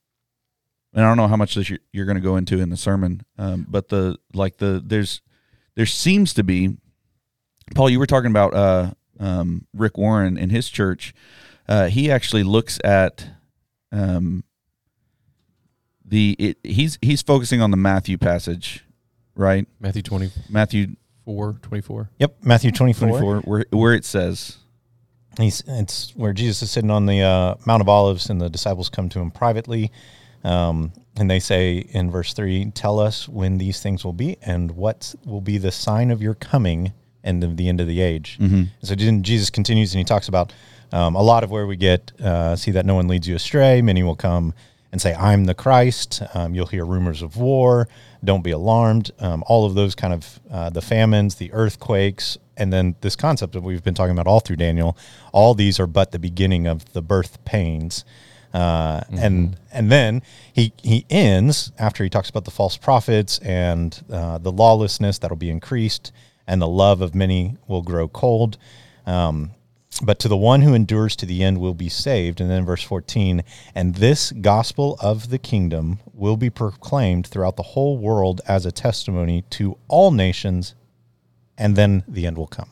and 0.94 1.04
I 1.04 1.08
don't 1.08 1.18
know 1.18 1.28
how 1.28 1.38
much 1.38 1.56
this 1.56 1.70
you're, 1.70 1.80
you're 1.92 2.06
going 2.06 2.18
to 2.18 2.22
go 2.22 2.36
into 2.36 2.60
in 2.60 2.70
the 2.70 2.78
sermon, 2.78 3.22
um, 3.38 3.66
but 3.68 3.90
the 3.90 4.18
like 4.34 4.58
the 4.58 4.82
there's 4.86 5.22
there 5.76 5.86
seems 5.86 6.34
to 6.36 6.44
be, 6.44 6.78
Paul. 7.74 7.90
You 7.90 8.00
were 8.00 8.06
talking 8.06 8.30
about 8.30 8.54
uh, 8.54 8.92
um, 9.20 9.66
Rick 9.74 9.98
Warren 9.98 10.38
in 10.38 10.50
his 10.50 10.70
church. 10.70 11.14
Uh, 11.68 11.88
he 11.88 12.12
actually 12.12 12.44
looks 12.44 12.80
at 12.84 13.28
um, 13.92 14.44
the 16.14 16.36
it, 16.38 16.58
he's 16.64 17.00
he's 17.02 17.24
focusing 17.24 17.60
on 17.60 17.72
the 17.72 17.78
Matthew 17.78 18.20
passage, 18.20 18.86
right? 19.36 19.68
Matthew 19.80 20.04
24, 20.04 20.44
Matthew 20.48 20.88
24. 21.26 22.12
Yep, 22.20 22.36
Matthew 22.44 22.72
24. 22.72 23.08
24, 23.10 23.42
where 23.42 23.66
where 23.72 23.94
it 23.96 24.06
says, 24.06 24.58
He's 25.40 25.64
it's 25.68 26.16
where 26.16 26.32
Jesus 26.32 26.62
is 26.62 26.70
sitting 26.72 26.92
on 26.92 27.08
the 27.08 27.22
uh, 27.22 27.56
Mount 27.66 27.82
of 27.82 27.90
Olives, 27.90 28.30
and 28.30 28.40
the 28.40 28.50
disciples 28.50 28.90
come 28.90 29.10
to 29.10 29.20
him 29.20 29.32
privately, 29.32 29.92
um, 30.44 30.94
and 31.18 31.32
they 31.32 31.40
say 31.40 31.78
in 31.78 32.12
verse 32.12 32.34
three, 32.34 32.66
"Tell 32.76 33.00
us 33.00 33.28
when 33.28 33.58
these 33.58 33.82
things 33.82 34.06
will 34.06 34.14
be, 34.14 34.38
and 34.44 34.72
what 34.74 35.16
will 35.26 35.42
be 35.42 35.58
the 35.58 35.72
sign 35.72 36.12
of 36.12 36.22
your 36.22 36.36
coming 36.36 36.94
and 37.24 37.44
of 37.44 37.58
the 37.58 37.68
end 37.68 37.82
of 37.82 37.88
the 37.88 38.02
age." 38.02 38.38
Mhm. 38.40 38.68
So 38.84 38.94
Jesus 38.94 39.50
continues, 39.50 39.96
and 39.96 39.98
he 39.98 40.04
talks 40.04 40.28
about 40.28 40.54
um, 40.92 41.16
a 41.16 41.24
lot 41.24 41.44
of 41.44 41.50
where 41.50 41.66
we 41.66 41.76
get 41.76 42.12
uh, 42.22 42.56
see 42.56 42.70
that 42.70 42.86
no 42.86 42.94
one 42.94 43.08
leads 43.08 43.28
you 43.28 43.36
astray. 43.36 43.82
Many 43.82 44.04
will 44.04 44.16
come 44.16 44.54
and 44.94 45.02
say, 45.02 45.14
"I'm 45.16 45.46
the 45.46 45.56
Christ." 45.56 46.22
Um, 46.36 46.54
you'll 46.54 46.68
hear 46.68 46.86
rumors 46.86 47.24
of 47.24 47.36
war. 47.36 47.90
Don't 48.24 48.44
be 48.44 48.52
alarmed. 48.52 49.12
Um, 49.20 49.44
all 49.48 49.66
of 49.66 49.74
those 49.74 49.96
kind 49.96 50.14
of 50.14 50.40
uh, 50.50 50.70
the 50.70 50.84
famines, 50.84 51.36
the 51.36 51.52
earthquakes, 51.52 52.38
and 52.56 52.72
then 52.72 52.96
this 53.02 53.16
concept 53.16 53.54
that 53.54 53.64
we've 53.64 53.84
been 53.84 53.96
talking 53.96 54.12
about 54.12 54.28
all 54.28 54.40
through 54.40 54.58
Daniel. 54.58 54.96
All 55.32 55.56
these 55.56 55.80
are 55.80 55.88
but 55.88 56.12
the 56.12 56.20
beginning 56.20 56.68
of 56.68 56.94
the 56.94 57.02
birth 57.02 57.44
pains. 57.44 58.06
Uh, 58.54 59.02
and 59.12 59.58
and 59.72 59.92
then 59.92 60.22
he 60.54 60.72
he 60.84 61.08
ends 61.10 61.72
after 61.80 62.04
he 62.04 62.10
talks 62.10 62.30
about 62.30 62.46
the 62.46 62.52
false 62.52 62.78
prophets 62.78 63.40
and 63.40 64.04
uh, 64.12 64.38
the 64.38 64.52
lawlessness 64.52 65.18
that'll 65.18 65.36
be 65.36 65.50
increased 65.50 66.12
and 66.46 66.62
the 66.62 66.68
love 66.68 67.02
of 67.02 67.16
many 67.16 67.58
will 67.68 67.82
grow 67.82 68.08
cold. 68.08 68.60
Um, 69.08 69.52
but 70.00 70.20
to 70.20 70.28
the 70.28 70.38
one 70.38 70.62
who 70.62 70.74
endures 70.74 71.16
to 71.18 71.26
the 71.26 71.44
end 71.44 71.60
will 71.60 71.74
be 71.74 71.90
saved. 71.90 72.40
And 72.42 72.50
then 72.50 72.66
verse 72.66 72.84
14, 72.84 73.44
and 73.76 73.96
this 73.96 74.32
gospel 74.32 74.98
of 75.02 75.30
the 75.30 75.40
kingdom 75.40 76.00
will 76.14 76.38
be 76.38 76.50
proclaimed 76.50 77.28
throughout 77.28 77.58
the 77.58 77.64
whole 77.64 77.98
world 77.98 78.42
as 78.48 78.66
a 78.66 78.72
testimony 78.72 79.44
to 79.52 79.78
all 79.88 80.12
nations, 80.12 80.76
and 81.58 81.76
then 81.76 82.04
the 82.08 82.26
end 82.26 82.38
will 82.38 82.48
come. 82.48 82.70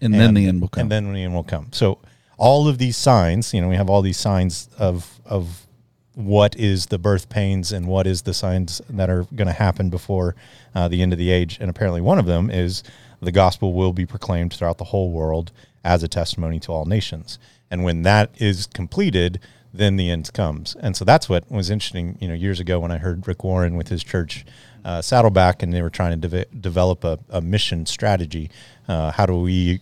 and, 0.00 0.14
then 0.14 0.34
the 0.34 0.46
end 0.46 0.60
will 0.60 0.68
come. 0.68 0.82
And 0.82 0.90
then 0.90 1.12
the 1.12 1.22
end 1.22 1.34
will 1.34 1.44
come. 1.44 1.68
So 1.72 1.98
all 2.36 2.68
of 2.68 2.78
these 2.78 2.96
signs, 2.96 3.52
you 3.52 3.60
know, 3.60 3.68
we 3.68 3.76
have 3.76 3.90
all 3.90 4.02
these 4.02 4.18
signs 4.18 4.68
of 4.78 5.20
of 5.24 5.66
what 6.14 6.56
is 6.56 6.86
the 6.86 6.98
birth 6.98 7.28
pains 7.28 7.70
and 7.70 7.86
what 7.86 8.04
is 8.04 8.22
the 8.22 8.34
signs 8.34 8.82
that 8.90 9.08
are 9.08 9.24
going 9.36 9.46
to 9.46 9.52
happen 9.52 9.88
before 9.88 10.34
uh, 10.74 10.88
the 10.88 11.00
end 11.00 11.12
of 11.12 11.18
the 11.18 11.30
age. 11.30 11.58
And 11.60 11.70
apparently, 11.70 12.00
one 12.00 12.18
of 12.18 12.26
them 12.26 12.50
is 12.50 12.82
the 13.20 13.32
gospel 13.32 13.72
will 13.72 13.92
be 13.92 14.06
proclaimed 14.06 14.52
throughout 14.52 14.78
the 14.78 14.84
whole 14.84 15.10
world 15.10 15.52
as 15.84 16.02
a 16.02 16.08
testimony 16.08 16.58
to 16.60 16.72
all 16.72 16.84
nations. 16.84 17.38
And 17.70 17.84
when 17.84 18.02
that 18.02 18.30
is 18.38 18.66
completed, 18.66 19.40
then 19.72 19.96
the 19.96 20.10
end 20.10 20.32
comes. 20.32 20.76
And 20.80 20.96
so 20.96 21.04
that's 21.04 21.28
what 21.28 21.50
was 21.50 21.70
interesting, 21.70 22.16
you 22.20 22.28
know, 22.28 22.34
years 22.34 22.58
ago 22.60 22.80
when 22.80 22.90
I 22.90 22.98
heard 22.98 23.26
Rick 23.28 23.44
Warren 23.44 23.76
with 23.76 23.88
his 23.88 24.02
church 24.02 24.44
uh, 24.84 25.02
Saddleback, 25.02 25.62
and 25.62 25.72
they 25.72 25.82
were 25.82 25.90
trying 25.90 26.18
to 26.20 26.28
deve- 26.28 26.62
develop 26.62 27.04
a, 27.04 27.18
a 27.28 27.40
mission 27.40 27.84
strategy. 27.84 28.50
Uh, 28.88 29.10
how 29.12 29.26
do 29.26 29.36
we, 29.36 29.80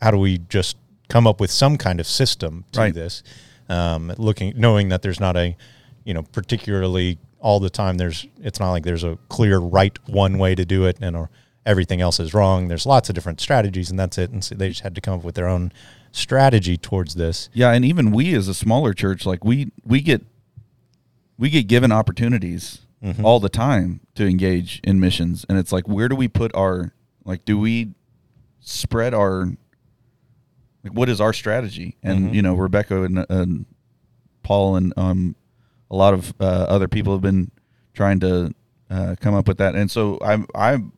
how 0.00 0.10
do 0.10 0.18
we 0.18 0.38
just 0.48 0.76
come 1.08 1.26
up 1.26 1.40
with 1.40 1.50
some 1.50 1.76
kind 1.76 1.98
of 1.98 2.06
system 2.06 2.64
to 2.72 2.80
Right. 2.80 2.94
this? 2.94 3.22
Um, 3.68 4.12
looking, 4.18 4.52
knowing 4.56 4.90
that 4.90 5.02
there's 5.02 5.18
not 5.20 5.36
a, 5.36 5.56
you 6.04 6.14
know, 6.14 6.22
particularly 6.22 7.18
all 7.40 7.58
the 7.60 7.70
time. 7.70 7.96
There's, 7.96 8.26
it's 8.42 8.60
not 8.60 8.70
like 8.70 8.84
there's 8.84 9.04
a 9.04 9.18
clear 9.28 9.58
right 9.58 9.98
one 10.08 10.38
way 10.38 10.54
to 10.54 10.64
do 10.64 10.84
it, 10.86 10.98
and 11.00 11.16
or 11.16 11.30
everything 11.66 12.00
else 12.00 12.20
is 12.20 12.34
wrong. 12.34 12.68
There's 12.68 12.86
lots 12.86 13.08
of 13.08 13.14
different 13.14 13.40
strategies, 13.40 13.90
and 13.90 13.98
that's 13.98 14.18
it. 14.18 14.30
And 14.30 14.44
so 14.44 14.54
they 14.54 14.68
just 14.68 14.82
had 14.82 14.94
to 14.94 15.00
come 15.00 15.14
up 15.18 15.24
with 15.24 15.34
their 15.34 15.48
own 15.48 15.72
strategy 16.12 16.76
towards 16.76 17.14
this. 17.14 17.48
yeah, 17.52 17.72
and 17.72 17.84
even 17.84 18.10
we 18.12 18.34
as 18.34 18.46
a 18.48 18.54
smaller 18.54 18.92
church, 18.94 19.26
like 19.26 19.44
we 19.44 19.72
we 19.84 20.00
get 20.00 20.22
we 21.38 21.50
get 21.50 21.66
given 21.66 21.90
opportunities 21.92 22.80
Mm-hmm. 23.02 23.22
all 23.26 23.38
the 23.38 23.50
time 23.50 24.00
to 24.14 24.26
engage 24.26 24.80
in 24.82 24.98
missions, 24.98 25.44
and 25.46 25.58
it's 25.58 25.72
like, 25.72 25.86
where 25.86 26.08
do 26.08 26.16
we 26.16 26.26
put 26.26 26.54
our 26.54 26.94
like? 27.26 27.44
Do 27.44 27.58
we 27.58 27.90
spread 28.60 29.12
our 29.12 29.44
like? 30.82 30.94
What 30.94 31.10
is 31.10 31.20
our 31.20 31.34
strategy? 31.34 31.98
And 32.02 32.30
Mhm. 32.30 32.34
you 32.34 32.40
know, 32.40 32.54
Rebecca 32.54 33.02
and, 33.02 33.26
and 33.28 33.66
Paul 34.42 34.76
and 34.76 34.94
um, 34.96 35.36
a 35.90 35.96
lot 35.96 36.14
of 36.14 36.32
uh, 36.40 36.44
other 36.44 36.88
people 36.88 37.12
have 37.12 37.20
been 37.20 37.50
trying 37.92 38.20
to 38.20 38.54
uh, 38.88 39.16
come 39.20 39.34
up 39.34 39.48
with 39.48 39.58
that, 39.58 39.74
and 39.74 39.90
so 39.90 40.18
I'm 40.24 40.46
I'm 40.54 40.92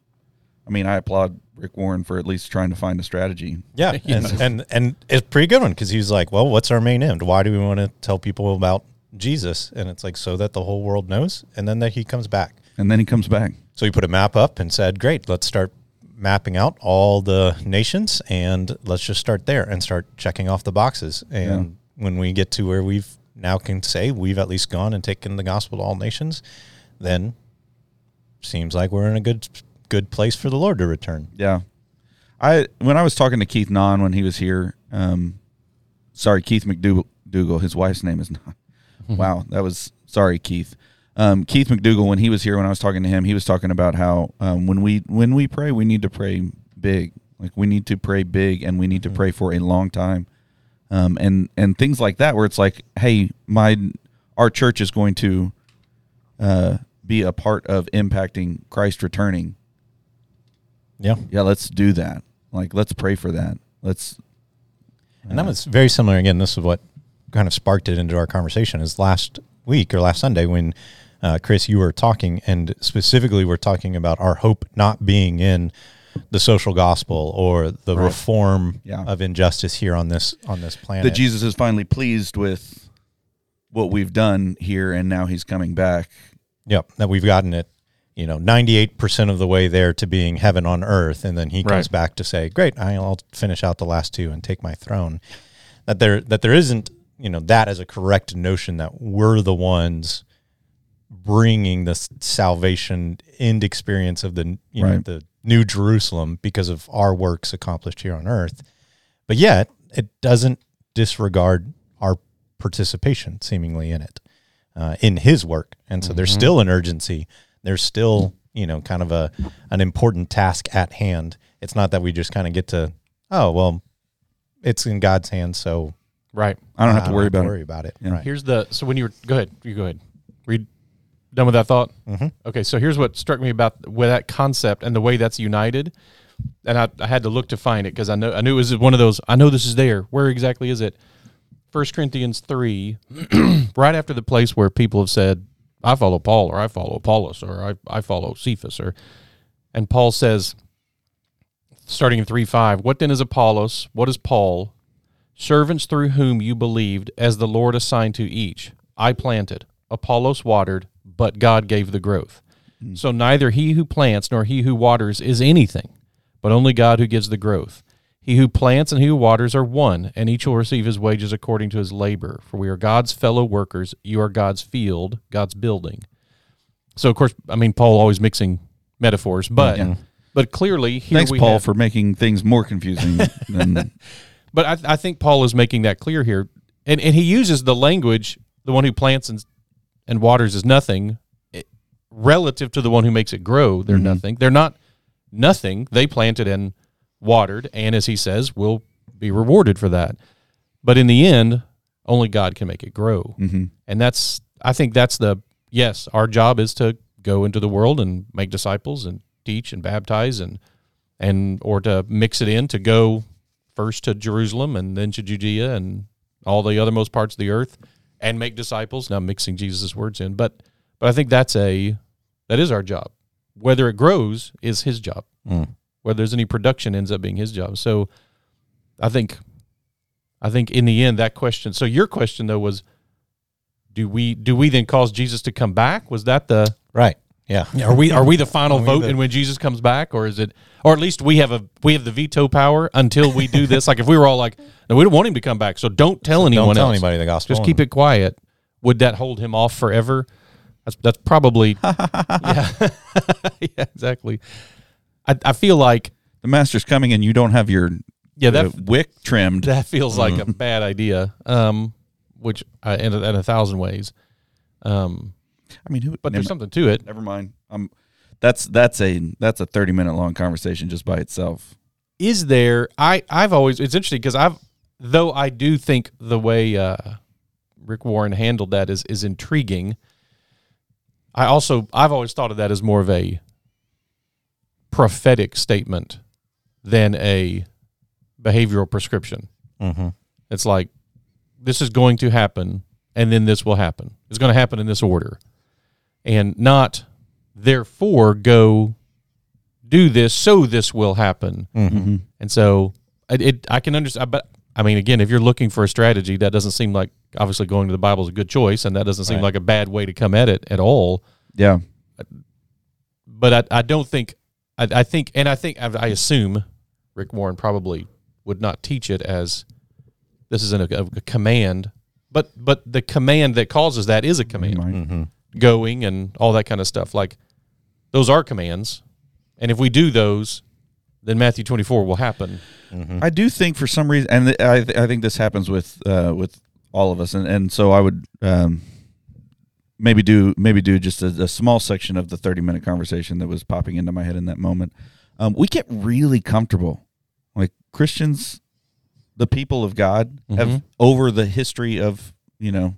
I 0.66 0.70
mean, 0.70 0.86
I 0.86 0.96
applaud 0.96 1.38
Rick 1.54 1.76
Warren 1.76 2.04
for 2.04 2.18
at 2.18 2.26
least 2.26 2.50
trying 2.50 2.70
to 2.70 2.76
find 2.76 2.98
a 2.98 3.02
strategy. 3.02 3.58
Yeah, 3.74 3.98
and, 4.04 4.40
and 4.40 4.66
and 4.70 4.96
it's 5.08 5.22
a 5.22 5.30
pretty 5.30 5.46
good 5.46 5.62
one 5.62 5.72
because 5.72 5.90
he's 5.90 6.10
like, 6.10 6.32
well, 6.32 6.48
what's 6.48 6.70
our 6.70 6.80
main 6.80 7.02
end? 7.02 7.22
Why 7.22 7.42
do 7.42 7.52
we 7.52 7.58
want 7.58 7.80
to 7.80 7.88
tell 8.00 8.18
people 8.18 8.54
about 8.54 8.84
Jesus? 9.16 9.72
And 9.74 9.88
it's 9.88 10.04
like 10.04 10.16
so 10.16 10.36
that 10.36 10.52
the 10.52 10.64
whole 10.64 10.82
world 10.82 11.08
knows, 11.08 11.44
and 11.56 11.66
then 11.66 11.78
that 11.80 11.92
he 11.92 12.04
comes 12.04 12.26
back. 12.26 12.54
And 12.78 12.90
then 12.90 12.98
he 12.98 13.04
comes 13.04 13.28
back. 13.28 13.52
So 13.74 13.86
he 13.86 13.92
put 13.92 14.04
a 14.04 14.08
map 14.08 14.36
up 14.36 14.58
and 14.58 14.72
said, 14.72 14.98
great, 14.98 15.28
let's 15.28 15.46
start 15.46 15.72
mapping 16.16 16.56
out 16.56 16.76
all 16.80 17.20
the 17.22 17.56
nations, 17.64 18.22
and 18.28 18.76
let's 18.84 19.02
just 19.02 19.20
start 19.20 19.46
there 19.46 19.62
and 19.62 19.82
start 19.82 20.06
checking 20.16 20.48
off 20.48 20.64
the 20.64 20.72
boxes. 20.72 21.22
And 21.30 21.76
when 21.96 22.18
we 22.18 22.32
get 22.32 22.50
to 22.52 22.66
where 22.66 22.82
we've 22.82 23.08
now 23.34 23.58
can 23.58 23.82
say 23.82 24.10
we've 24.10 24.38
at 24.38 24.48
least 24.48 24.70
gone 24.70 24.94
and 24.94 25.04
taken 25.04 25.36
the 25.36 25.42
gospel 25.42 25.78
to 25.78 25.84
all 25.84 25.94
nations, 25.94 26.42
then 26.98 27.34
seems 28.40 28.74
like 28.74 28.90
we're 28.92 29.08
in 29.08 29.16
a 29.16 29.20
good 29.20 29.46
good 29.88 30.10
place 30.10 30.34
for 30.36 30.50
the 30.50 30.56
Lord 30.56 30.78
to 30.78 30.86
return. 30.86 31.28
Yeah. 31.36 31.60
I 32.40 32.66
when 32.78 32.96
I 32.96 33.02
was 33.02 33.14
talking 33.14 33.40
to 33.40 33.46
Keith 33.46 33.70
Non 33.70 34.02
when 34.02 34.12
he 34.12 34.22
was 34.22 34.36
here, 34.38 34.74
um, 34.92 35.38
sorry, 36.12 36.42
Keith 36.42 36.64
McDougal, 36.64 37.60
his 37.60 37.74
wife's 37.74 38.02
name 38.02 38.20
is 38.20 38.30
not. 38.30 38.42
Wow, 39.08 39.44
that 39.50 39.62
was 39.62 39.92
sorry, 40.06 40.40
Keith. 40.40 40.74
Um, 41.16 41.44
Keith 41.44 41.68
McDougal, 41.68 42.08
when 42.08 42.18
he 42.18 42.28
was 42.28 42.42
here, 42.42 42.56
when 42.56 42.66
I 42.66 42.70
was 42.70 42.80
talking 42.80 43.04
to 43.04 43.08
him, 43.08 43.22
he 43.22 43.34
was 43.34 43.44
talking 43.44 43.70
about 43.70 43.94
how 43.94 44.34
um, 44.40 44.66
when 44.66 44.82
we 44.82 44.98
when 45.06 45.34
we 45.36 45.46
pray, 45.46 45.70
we 45.70 45.84
need 45.84 46.02
to 46.02 46.10
pray 46.10 46.50
big. 46.78 47.12
Like 47.38 47.52
we 47.54 47.68
need 47.68 47.86
to 47.86 47.96
pray 47.96 48.24
big, 48.24 48.64
and 48.64 48.80
we 48.80 48.88
need 48.88 49.04
to 49.04 49.10
pray 49.10 49.30
for 49.30 49.52
a 49.52 49.60
long 49.60 49.90
time, 49.90 50.26
um, 50.90 51.16
and 51.20 51.48
and 51.56 51.78
things 51.78 52.00
like 52.00 52.16
that, 52.16 52.34
where 52.34 52.46
it's 52.46 52.58
like, 52.58 52.82
hey, 52.98 53.30
my 53.46 53.76
our 54.36 54.50
church 54.50 54.80
is 54.80 54.90
going 54.90 55.14
to 55.16 55.52
uh, 56.40 56.78
be 57.06 57.22
a 57.22 57.32
part 57.32 57.66
of 57.66 57.86
impacting 57.92 58.62
Christ 58.70 59.02
returning 59.02 59.55
Yeah. 60.98 61.16
yeah, 61.30 61.42
let's 61.42 61.68
do 61.68 61.92
that. 61.94 62.22
Like, 62.52 62.72
let's 62.74 62.92
pray 62.92 63.14
for 63.14 63.30
that. 63.32 63.58
Let's. 63.82 64.16
And 65.28 65.38
that 65.38 65.44
was 65.46 65.64
very 65.64 65.88
similar. 65.88 66.16
Again, 66.18 66.38
this 66.38 66.52
is 66.52 66.60
what 66.64 66.80
kind 67.32 67.46
of 67.48 67.52
sparked 67.52 67.88
it 67.88 67.98
into 67.98 68.16
our 68.16 68.26
conversation. 68.26 68.80
Is 68.80 68.98
last 68.98 69.40
week 69.64 69.92
or 69.92 70.00
last 70.00 70.20
Sunday 70.20 70.46
when 70.46 70.72
uh, 71.22 71.38
Chris, 71.42 71.68
you 71.68 71.78
were 71.78 71.92
talking, 71.92 72.40
and 72.46 72.74
specifically 72.80 73.44
we're 73.44 73.56
talking 73.56 73.96
about 73.96 74.20
our 74.20 74.36
hope 74.36 74.64
not 74.76 75.04
being 75.04 75.40
in 75.40 75.72
the 76.30 76.38
social 76.40 76.72
gospel 76.72 77.32
or 77.36 77.70
the 77.70 77.96
reform 77.96 78.80
Yeah. 78.84 79.04
of 79.06 79.20
injustice 79.20 79.74
here 79.74 79.94
on 79.94 80.08
this 80.08 80.34
on 80.46 80.60
this 80.62 80.76
planet. 80.76 81.04
that 81.04 81.14
Jesus 81.14 81.42
is 81.42 81.54
finally 81.54 81.84
pleased 81.84 82.36
with 82.38 82.88
what 83.70 83.90
we've 83.90 84.12
done 84.12 84.56
here, 84.60 84.92
and 84.92 85.08
now 85.08 85.26
He's 85.26 85.44
coming 85.44 85.74
back. 85.74 86.08
Yep, 86.66 86.92
that 86.96 87.08
we've 87.08 87.24
gotten 87.24 87.52
it, 87.52 87.68
you 88.16 88.26
know, 88.26 88.38
98% 88.38 89.30
of 89.30 89.38
the 89.38 89.46
way 89.46 89.68
there 89.68 89.92
to 89.92 90.06
being 90.06 90.36
heaven 90.36 90.64
on 90.66 90.82
earth. 90.82 91.22
And 91.24 91.36
then 91.36 91.50
he 91.50 91.62
comes 91.62 91.86
Right. 91.86 91.92
back 91.92 92.14
to 92.16 92.24
say, 92.24 92.48
great, 92.48 92.76
I'll 92.78 93.18
finish 93.32 93.62
out 93.62 93.76
the 93.78 93.84
last 93.84 94.14
two 94.14 94.30
and 94.32 94.42
take 94.42 94.62
my 94.62 94.74
throne. 94.74 95.20
That 95.84 95.98
there, 95.98 96.20
that 96.22 96.40
there 96.40 96.54
isn't, 96.54 96.90
you 97.18 97.28
know, 97.28 97.40
that 97.40 97.68
as 97.68 97.78
a 97.78 97.84
correct 97.86 98.34
notion 98.34 98.78
that 98.78 99.00
we're 99.00 99.42
the 99.42 99.54
ones 99.54 100.24
bringing 101.10 101.84
the 101.84 101.94
salvation 101.94 103.18
end 103.38 103.62
experience 103.62 104.24
of 104.24 104.34
the, 104.34 104.58
you 104.72 104.82
know, 104.82 104.88
the 105.04 105.22
new 105.44 105.64
Jerusalem 105.64 106.38
because 106.42 106.68
of 106.68 106.88
our 106.92 107.14
works 107.14 107.52
accomplished 107.52 108.00
here 108.00 108.14
on 108.14 108.26
earth. 108.26 108.62
But 109.28 109.36
yet 109.36 109.68
it 109.94 110.08
doesn't 110.20 110.58
disregard 110.94 111.74
our 112.00 112.16
participation 112.58 113.40
seemingly 113.42 113.90
in 113.92 114.00
it 114.02 114.18
uh, 114.74 114.96
in 115.00 115.18
his 115.18 115.44
work 115.44 115.74
and 115.88 116.02
so 116.02 116.12
there's 116.14 116.32
still 116.32 116.58
an 116.58 116.68
urgency 116.68 117.26
there's 117.66 117.82
still 117.82 118.32
you 118.54 118.66
know 118.66 118.80
kind 118.80 119.02
of 119.02 119.12
a 119.12 119.30
an 119.70 119.80
important 119.80 120.30
task 120.30 120.74
at 120.74 120.92
hand 120.94 121.36
it's 121.60 121.74
not 121.74 121.90
that 121.90 122.00
we 122.02 122.12
just 122.12 122.32
kind 122.32 122.46
of 122.46 122.52
get 122.52 122.68
to 122.68 122.92
oh 123.30 123.50
well 123.50 123.82
it's 124.62 124.86
in 124.86 125.00
god's 125.00 125.28
hands 125.28 125.58
so 125.58 125.92
Right. 126.32 126.58
I 126.76 126.84
don't 126.84 126.94
have 126.94 127.06
to 127.06 127.12
worry 127.12 127.28
about 127.28 127.46
worry 127.46 127.60
it. 127.60 127.62
about 127.62 127.86
it 127.86 127.96
Yeah. 128.00 128.10
right 128.10 128.22
Here's 128.24 128.44
the 128.44 128.66
so 128.70 128.84
when 128.86 128.96
you 128.98 129.04
were 129.04 129.12
go 129.26 129.36
ahead, 129.36 129.50
you 129.62 129.74
go 129.74 129.84
ahead. 129.84 130.00
Read 130.46 130.66
done 131.32 131.46
with 131.46 131.54
that 131.54 131.66
thought. 131.66 131.92
Mhm. 132.06 132.30
Okay, 132.44 132.62
so 132.62 132.78
here's 132.78 132.98
what 132.98 133.16
struck 133.16 133.40
me 133.40 133.48
about 133.48 133.88
with 133.88 134.08
that 134.10 134.28
concept 134.28 134.82
and 134.82 134.94
the 134.94 135.00
way 135.00 135.16
that's 135.16 135.38
united. 135.38 135.92
And 136.66 136.76
I, 136.76 136.88
I 137.00 137.06
had 137.06 137.22
to 137.22 137.30
look 137.30 137.48
to 137.48 137.56
find 137.56 137.86
it 137.86 137.92
because 137.94 138.10
I 138.10 138.16
know 138.16 138.32
I 138.34 138.42
knew 138.42 138.52
it 138.52 138.56
was 138.56 138.76
one 138.76 138.92
of 138.92 138.98
those. 138.98 139.18
I 139.28 139.36
know 139.36 139.48
this 139.48 139.64
is 139.64 139.76
there. 139.76 140.02
Where 140.10 140.28
exactly 140.28 140.68
is 140.68 140.82
it? 140.82 140.94
First 141.70 141.94
Corinthians 141.94 142.40
three, 142.40 142.98
right 143.76 143.94
after 143.94 144.12
the 144.12 144.22
place 144.22 144.54
where 144.54 144.68
people 144.68 145.00
have 145.00 145.08
said, 145.10 145.46
"I 145.86 145.94
follow 145.94 146.18
Paul," 146.18 146.48
or 146.48 146.58
"I 146.60 146.68
follow 146.68 146.96
Apollos," 146.96 147.42
or 147.42 147.62
"I 147.62 147.74
I 147.86 148.00
follow 148.02 148.34
Cephas," 148.34 148.78
or 148.78 148.94
and 149.72 149.88
Paul 149.88 150.12
says, 150.12 150.54
starting 151.86 152.18
in 152.18 152.24
three 152.24 152.44
five, 152.44 152.80
"What 152.80 152.98
then 152.98 153.10
is 153.10 153.20
Apollos? 153.20 153.88
What 153.92 154.08
is 154.08 154.18
Paul? 154.18 154.74
servants 155.36 155.86
through 155.86 156.10
whom 156.10 156.42
you 156.42 156.54
believed, 156.54 157.10
as 157.16 157.36
the 157.38 157.46
Lord 157.46 157.74
assigned 157.74 158.14
to 158.16 158.24
each. 158.24 158.72
I 158.96 159.12
planted, 159.12 159.66
Apollos 159.90 160.44
watered, 160.44 160.88
but 161.04 161.38
God 161.38 161.68
gave 161.68 161.92
the 161.92 162.00
growth. 162.00 162.40
Hmm. 162.80 162.94
So 162.94 163.12
neither 163.12 163.50
he 163.50 163.72
who 163.72 163.84
plants 163.84 164.30
nor 164.30 164.44
he 164.44 164.62
who 164.62 164.74
waters 164.74 165.20
is 165.20 165.40
anything, 165.40 165.90
but 166.40 166.52
only 166.52 166.72
God 166.72 166.98
who 166.98 167.06
gives 167.06 167.28
the 167.28 167.36
growth. 167.36 167.82
He 168.26 168.36
who 168.38 168.48
plants 168.48 168.90
and 168.90 169.00
he 169.00 169.06
who 169.06 169.14
waters 169.14 169.54
are 169.54 169.62
one, 169.64 170.10
and 170.16 170.28
each 170.28 170.46
will 170.48 170.56
receive 170.56 170.84
his 170.84 170.98
wages 170.98 171.32
according 171.32 171.70
to 171.70 171.78
his 171.78 171.92
labor. 171.92 172.40
For 172.42 172.56
we 172.56 172.68
are 172.68 172.76
God's 172.76 173.12
fellow 173.12 173.44
workers. 173.44 173.94
You 174.02 174.20
are 174.20 174.28
God's 174.28 174.62
field, 174.62 175.20
God's 175.30 175.54
building. 175.54 176.02
So, 176.96 177.08
of 177.08 177.14
course, 177.14 177.34
I 177.48 177.54
mean, 177.54 177.72
Paul 177.72 178.00
always 178.00 178.20
mixing 178.20 178.58
metaphors, 178.98 179.48
but 179.48 179.78
Yeah. 179.78 179.94
but 180.34 180.50
clearly 180.50 180.98
here 180.98 181.18
Thanks, 181.18 181.30
Paul, 181.38 181.52
have- 181.54 181.62
for 181.62 181.72
making 181.74 182.16
things 182.16 182.42
more 182.42 182.64
confusing 182.64 183.16
than. 183.48 183.92
But 184.52 184.66
I, 184.66 184.92
I 184.92 184.96
think 184.96 185.20
Paul 185.20 185.44
is 185.44 185.54
making 185.54 185.82
that 185.82 186.00
clear 186.00 186.24
here, 186.24 186.48
and 186.84 187.00
and 187.00 187.14
he 187.14 187.22
uses 187.22 187.62
the 187.62 187.76
language: 187.76 188.38
the 188.64 188.72
one 188.72 188.82
who 188.84 188.92
plants 188.92 189.28
and 189.28 189.44
and 190.08 190.20
waters 190.20 190.54
is 190.56 190.64
nothing, 190.64 191.18
eh, 191.54 191.62
relative 192.10 192.72
to 192.72 192.80
the 192.80 192.90
one 192.90 193.04
who 193.04 193.10
makes 193.12 193.32
it 193.32 193.44
grow. 193.44 193.82
They're 193.84 193.98
nothing. 193.98 194.36
They're 194.40 194.50
not 194.50 194.76
nothing. 195.30 195.86
They 195.92 196.06
planted 196.08 196.48
and 196.48 196.72
watered, 197.20 197.68
and 197.72 197.94
as 197.94 198.06
he 198.06 198.16
says, 198.16 198.54
will 198.54 198.82
be 199.18 199.30
rewarded 199.30 199.78
for 199.78 199.88
that. 199.88 200.16
But 200.84 200.98
in 200.98 201.06
the 201.06 201.26
end, 201.26 201.62
only 202.06 202.28
God 202.28 202.54
can 202.54 202.68
make 202.68 202.82
it 202.82 202.94
grow, 202.94 203.34
Mhm. 203.38 203.70
and 203.86 204.00
that's 204.00 204.40
I 204.62 204.72
think 204.72 204.94
that's 204.94 205.18
the 205.18 205.36
yes. 205.70 206.08
Our 206.14 206.26
job 206.26 206.58
is 206.58 206.72
to 206.74 206.96
go 207.22 207.44
into 207.44 207.60
the 207.60 207.68
world 207.68 208.00
and 208.00 208.26
make 208.32 208.48
disciples 208.50 209.04
and 209.04 209.20
teach 209.44 209.72
and 209.72 209.82
baptize 209.82 210.40
and 210.40 210.58
and 211.20 211.58
or 211.62 211.80
to 211.82 212.04
mix 212.08 212.40
it 212.40 212.48
in 212.48 212.68
to 212.68 212.78
go 212.78 213.24
first 213.74 214.04
to 214.04 214.14
Jerusalem 214.14 214.76
and 214.76 214.96
then 214.96 215.10
to 215.12 215.22
Judea 215.22 215.74
and 215.74 216.04
all 216.46 216.62
the 216.62 216.74
othermost 216.74 217.12
parts 217.12 217.34
of 217.34 217.38
the 217.38 217.50
earth 217.50 217.76
and 218.20 218.38
make 218.38 218.54
disciples. 218.54 219.10
Now 219.10 219.16
I'm 219.16 219.26
mixing 219.26 219.56
Jesus' 219.56 219.94
words 219.96 220.20
in, 220.20 220.34
but 220.34 220.62
but 220.98 221.08
I 221.08 221.12
think 221.12 221.28
that's 221.28 221.54
a 221.56 221.96
that 222.48 222.58
is 222.58 222.70
our 222.70 222.82
job. 222.82 223.10
Whether 223.54 223.88
it 223.88 223.96
grows 223.96 224.52
is 224.62 224.82
his 224.82 225.00
job. 225.00 225.24
Mm. 225.48 225.74
Whether 226.06 226.18
there's 226.18 226.32
any 226.32 226.44
production 226.44 226.94
ends 226.94 227.10
up 227.10 227.20
being 227.20 227.34
his 227.34 227.50
job. 227.50 227.76
So 227.78 228.08
I 229.00 229.08
think 229.08 229.38
I 230.40 230.50
think 230.50 230.70
in 230.70 230.84
the 230.84 231.02
end 231.02 231.18
that 231.18 231.34
question 231.34 231.72
so 231.72 231.84
your 231.84 232.06
question 232.06 232.46
though 232.46 232.60
was 232.60 232.84
do 233.92 234.08
we 234.08 234.36
do 234.36 234.54
we 234.54 234.68
then 234.68 234.86
cause 234.86 235.10
Jesus 235.10 235.42
to 235.42 235.52
come 235.52 235.72
back? 235.72 236.08
Was 236.08 236.22
that 236.22 236.46
the 236.46 236.72
right 236.92 237.16
yeah 237.48 237.64
are 237.82 237.92
we 237.92 238.12
are 238.12 238.24
we 238.24 238.36
the 238.36 238.46
final 238.46 238.78
we 238.78 238.86
vote 238.86 239.00
the- 239.00 239.08
and 239.08 239.18
when 239.18 239.30
Jesus 239.30 239.58
comes 239.58 239.80
back, 239.80 240.14
or 240.14 240.28
is 240.28 240.38
it, 240.38 240.54
or 240.84 240.92
at 240.92 241.00
least 241.00 241.22
we 241.22 241.38
have 241.38 241.50
a 241.50 241.64
we 241.82 241.94
have 241.94 242.04
the 242.04 242.12
veto 242.12 242.46
power 242.46 242.88
until 242.94 243.32
we 243.32 243.48
do 243.48 243.66
this? 243.66 243.88
like 243.88 243.98
if 243.98 244.06
we 244.06 244.16
were 244.16 244.28
all 244.28 244.36
like, 244.36 244.56
no, 244.88 244.94
we 244.94 245.02
don't 245.02 245.12
want 245.12 245.26
him 245.26 245.34
to 245.34 245.40
come 245.40 245.58
back, 245.58 245.76
so 245.76 245.88
don't 245.88 246.22
tell 246.22 246.46
anyone 246.46 246.66
don't 246.68 246.76
tell 246.76 246.86
else. 246.86 246.98
anybody 246.98 247.18
the 247.18 247.26
gospel 247.26 247.56
Just 247.56 247.66
keep 247.66 247.80
it 247.80 247.90
quiet. 247.90 248.38
Would 248.82 249.00
that 249.00 249.16
hold 249.16 249.40
him 249.40 249.56
off 249.56 249.76
forever? 249.76 250.24
That's 250.84 250.96
that's 251.02 251.18
probably 251.24 251.76
yeah 251.84 252.70
yeah 253.60 253.84
exactly. 253.92 254.38
I 255.26 255.36
I 255.44 255.52
feel 255.52 255.76
like 255.76 256.12
the 256.42 256.48
master's 256.48 256.84
coming, 256.84 257.12
and 257.12 257.24
you 257.24 257.32
don't 257.32 257.52
have 257.52 257.70
your 257.70 257.90
yeah 258.36 258.50
that 258.50 258.66
uh, 258.66 258.70
wick 258.84 259.10
trimmed. 259.24 259.64
that 259.64 259.86
feels 259.86 260.18
like 260.18 260.38
a 260.38 260.46
bad 260.46 260.82
idea. 260.82 261.34
Um, 261.44 261.94
which 262.38 262.62
I 262.82 262.94
a, 262.96 262.96
in 262.96 263.34
a 263.34 263.42
thousand 263.42 263.78
ways. 263.78 264.12
Um, 264.82 265.34
I 265.88 265.92
mean, 265.92 266.02
who? 266.02 266.16
but 266.22 266.32
there's 266.32 266.46
something 266.46 266.70
to 266.70 266.88
it. 266.88 267.04
never 267.06 267.20
mind. 267.22 267.54
Um, 267.70 267.90
that's 268.40 268.66
that's 268.66 269.00
a 269.00 269.32
that's 269.40 269.60
a 269.60 269.66
thirty 269.66 269.92
minute 269.92 270.14
long 270.14 270.34
conversation 270.34 270.88
just 270.88 271.04
by 271.04 271.16
itself. 271.16 271.74
is 272.18 272.46
there 272.46 272.88
i 272.98 273.22
i've 273.30 273.52
always 273.52 273.80
it's 273.80 273.94
interesting 273.94 274.18
because 274.18 274.34
i've 274.34 274.58
though 275.00 275.32
i 275.32 275.48
do 275.48 275.76
think 275.78 276.10
the 276.20 276.38
way 276.38 276.76
uh 276.76 276.96
rick 277.84 278.04
warren 278.04 278.32
handled 278.32 278.70
that 278.70 278.90
is 278.90 279.04
is 279.08 279.24
intriguing 279.24 279.96
i 281.34 281.44
also 281.46 281.88
i've 281.92 282.12
always 282.12 282.32
thought 282.32 282.50
of 282.50 282.56
that 282.58 282.70
as 282.70 282.82
more 282.82 283.00
of 283.00 283.08
a 283.10 283.40
prophetic 284.96 285.54
statement 285.56 286.18
than 286.82 287.14
a 287.16 287.64
behavioral 288.40 288.90
prescription. 288.90 289.48
Hmm 289.80 290.08
it's 290.48 290.64
like 290.64 290.88
this 291.60 291.80
is 291.82 291.90
going 291.90 292.16
to 292.18 292.30
happen 292.30 292.84
and 293.16 293.32
then 293.32 293.46
this 293.46 293.64
will 293.64 293.74
happen. 293.74 294.14
It's 294.30 294.38
going 294.38 294.50
to 294.54 294.58
happen 294.58 294.78
in 294.78 294.86
this 294.86 295.02
order. 295.02 295.40
And 296.24 296.56
not 296.56 297.04
therefore 297.56 298.34
go 298.34 298.94
do 299.88 300.08
this 300.08 300.32
so 300.32 300.66
this 300.66 300.94
will 300.94 301.14
happen. 301.14 301.66
Hmm 301.74 302.16
and 302.38 302.50
so 302.52 302.94
it, 303.28 303.42
it 303.42 303.66
I 303.68 303.80
can 303.80 303.96
understand, 303.96 304.30
but 304.30 304.48
I 304.76 304.82
mean, 304.82 304.98
again, 304.98 305.20
if 305.20 305.30
you're 305.30 305.40
looking 305.40 305.70
for 305.70 305.82
a 305.84 305.88
strategy, 305.88 306.36
that 306.36 306.52
doesn't 306.52 306.72
seem 306.72 306.92
like 306.92 307.10
obviously 307.38 307.66
going 307.66 307.88
to 307.88 307.92
the 307.92 307.98
Bible 307.98 308.22
is 308.24 308.28
a 308.28 308.32
good 308.32 308.48
choice, 308.48 308.84
and 308.84 308.94
that 308.94 309.04
doesn't 309.06 309.24
seem 309.24 309.36
Right. 309.38 309.42
like 309.44 309.54
a 309.56 309.60
bad 309.60 309.88
way 309.88 310.04
to 310.06 310.12
come 310.12 310.34
at 310.34 310.48
it 310.50 310.64
at 310.70 310.78
all. 310.78 311.24
Yeah, 311.54 311.78
But 313.26 313.52
I, 313.72 313.78
I 313.78 313.82
don't 313.82 314.06
think, 314.06 314.34
I, 314.78 314.88
I 314.90 315.02
think, 315.02 315.30
and 315.34 315.48
I 315.48 315.54
think, 315.54 315.80
I, 315.80 315.90
I 315.98 316.06
assume 316.08 316.64
Rick 317.14 317.32
Warren 317.32 317.56
probably 317.56 318.06
would 318.44 318.60
not 318.60 318.82
teach 318.82 319.10
it 319.10 319.22
as 319.22 319.64
this 320.50 320.62
is 320.62 320.72
an, 320.72 320.82
a, 320.82 320.86
a 321.16 321.20
command, 321.22 321.90
but 322.30 322.50
but 322.56 322.82
the 322.90 323.02
command 323.02 323.54
that 323.56 323.68
causes 323.68 324.06
that 324.06 324.24
is 324.24 324.38
a 324.38 324.44
command 324.44 324.78
Right. 324.78 324.94
hmm 324.94 325.22
going 325.58 326.04
and 326.04 326.36
all 326.38 326.52
that 326.52 326.64
kind 326.64 326.82
of 326.82 326.86
stuff. 326.86 327.14
Like 327.14 327.38
those 328.10 328.28
are 328.28 328.44
commands, 328.44 329.02
and 329.56 329.70
if 329.70 329.78
we 329.78 329.88
do 329.88 330.10
those, 330.10 330.60
then 331.22 331.38
Matthew 331.38 331.64
24 331.64 332.04
will 332.04 332.16
happen. 332.16 332.60
I 333.22 333.30
do 333.30 333.48
think 333.48 333.76
for 333.76 333.86
some 333.86 334.10
reason, 334.10 334.28
and 334.30 334.48
I 334.60 334.84
th- 334.84 334.96
I 334.98 335.06
think 335.06 335.22
this 335.22 335.38
happens 335.38 335.70
with 335.70 336.00
uh, 336.06 336.34
with 336.36 336.60
all 336.92 337.10
of 337.10 337.20
us, 337.20 337.32
and, 337.34 337.48
and 337.48 337.72
so 337.72 337.90
I 337.90 338.00
would 338.00 338.26
um, 338.42 338.82
maybe 339.98 340.22
do 340.22 340.54
maybe 340.56 340.80
do 340.82 340.98
just 340.98 341.22
a, 341.22 341.26
a 341.26 341.48
small 341.48 341.80
section 341.80 342.16
of 342.16 342.28
the 342.28 342.36
thirty 342.36 342.60
minute 342.60 342.82
conversation 342.84 343.38
that 343.38 343.48
was 343.48 343.64
popping 343.64 343.96
into 343.96 344.12
my 344.12 344.22
head 344.24 344.36
in 344.36 344.44
that 344.46 344.58
moment. 344.58 344.92
Um, 345.38 345.54
we 345.56 345.66
get 345.66 345.86
really 345.88 346.40
comfortable, 346.40 347.06
like 347.54 347.72
Christians, 347.92 348.60
the 349.36 349.46
people 349.46 349.84
of 349.84 349.94
God, 349.94 350.40
have 350.50 350.68
Mhm. 350.68 350.82
over 350.98 351.30
the 351.30 351.46
history 351.46 352.00
of 352.00 352.32
you 352.58 352.72
know 352.72 352.96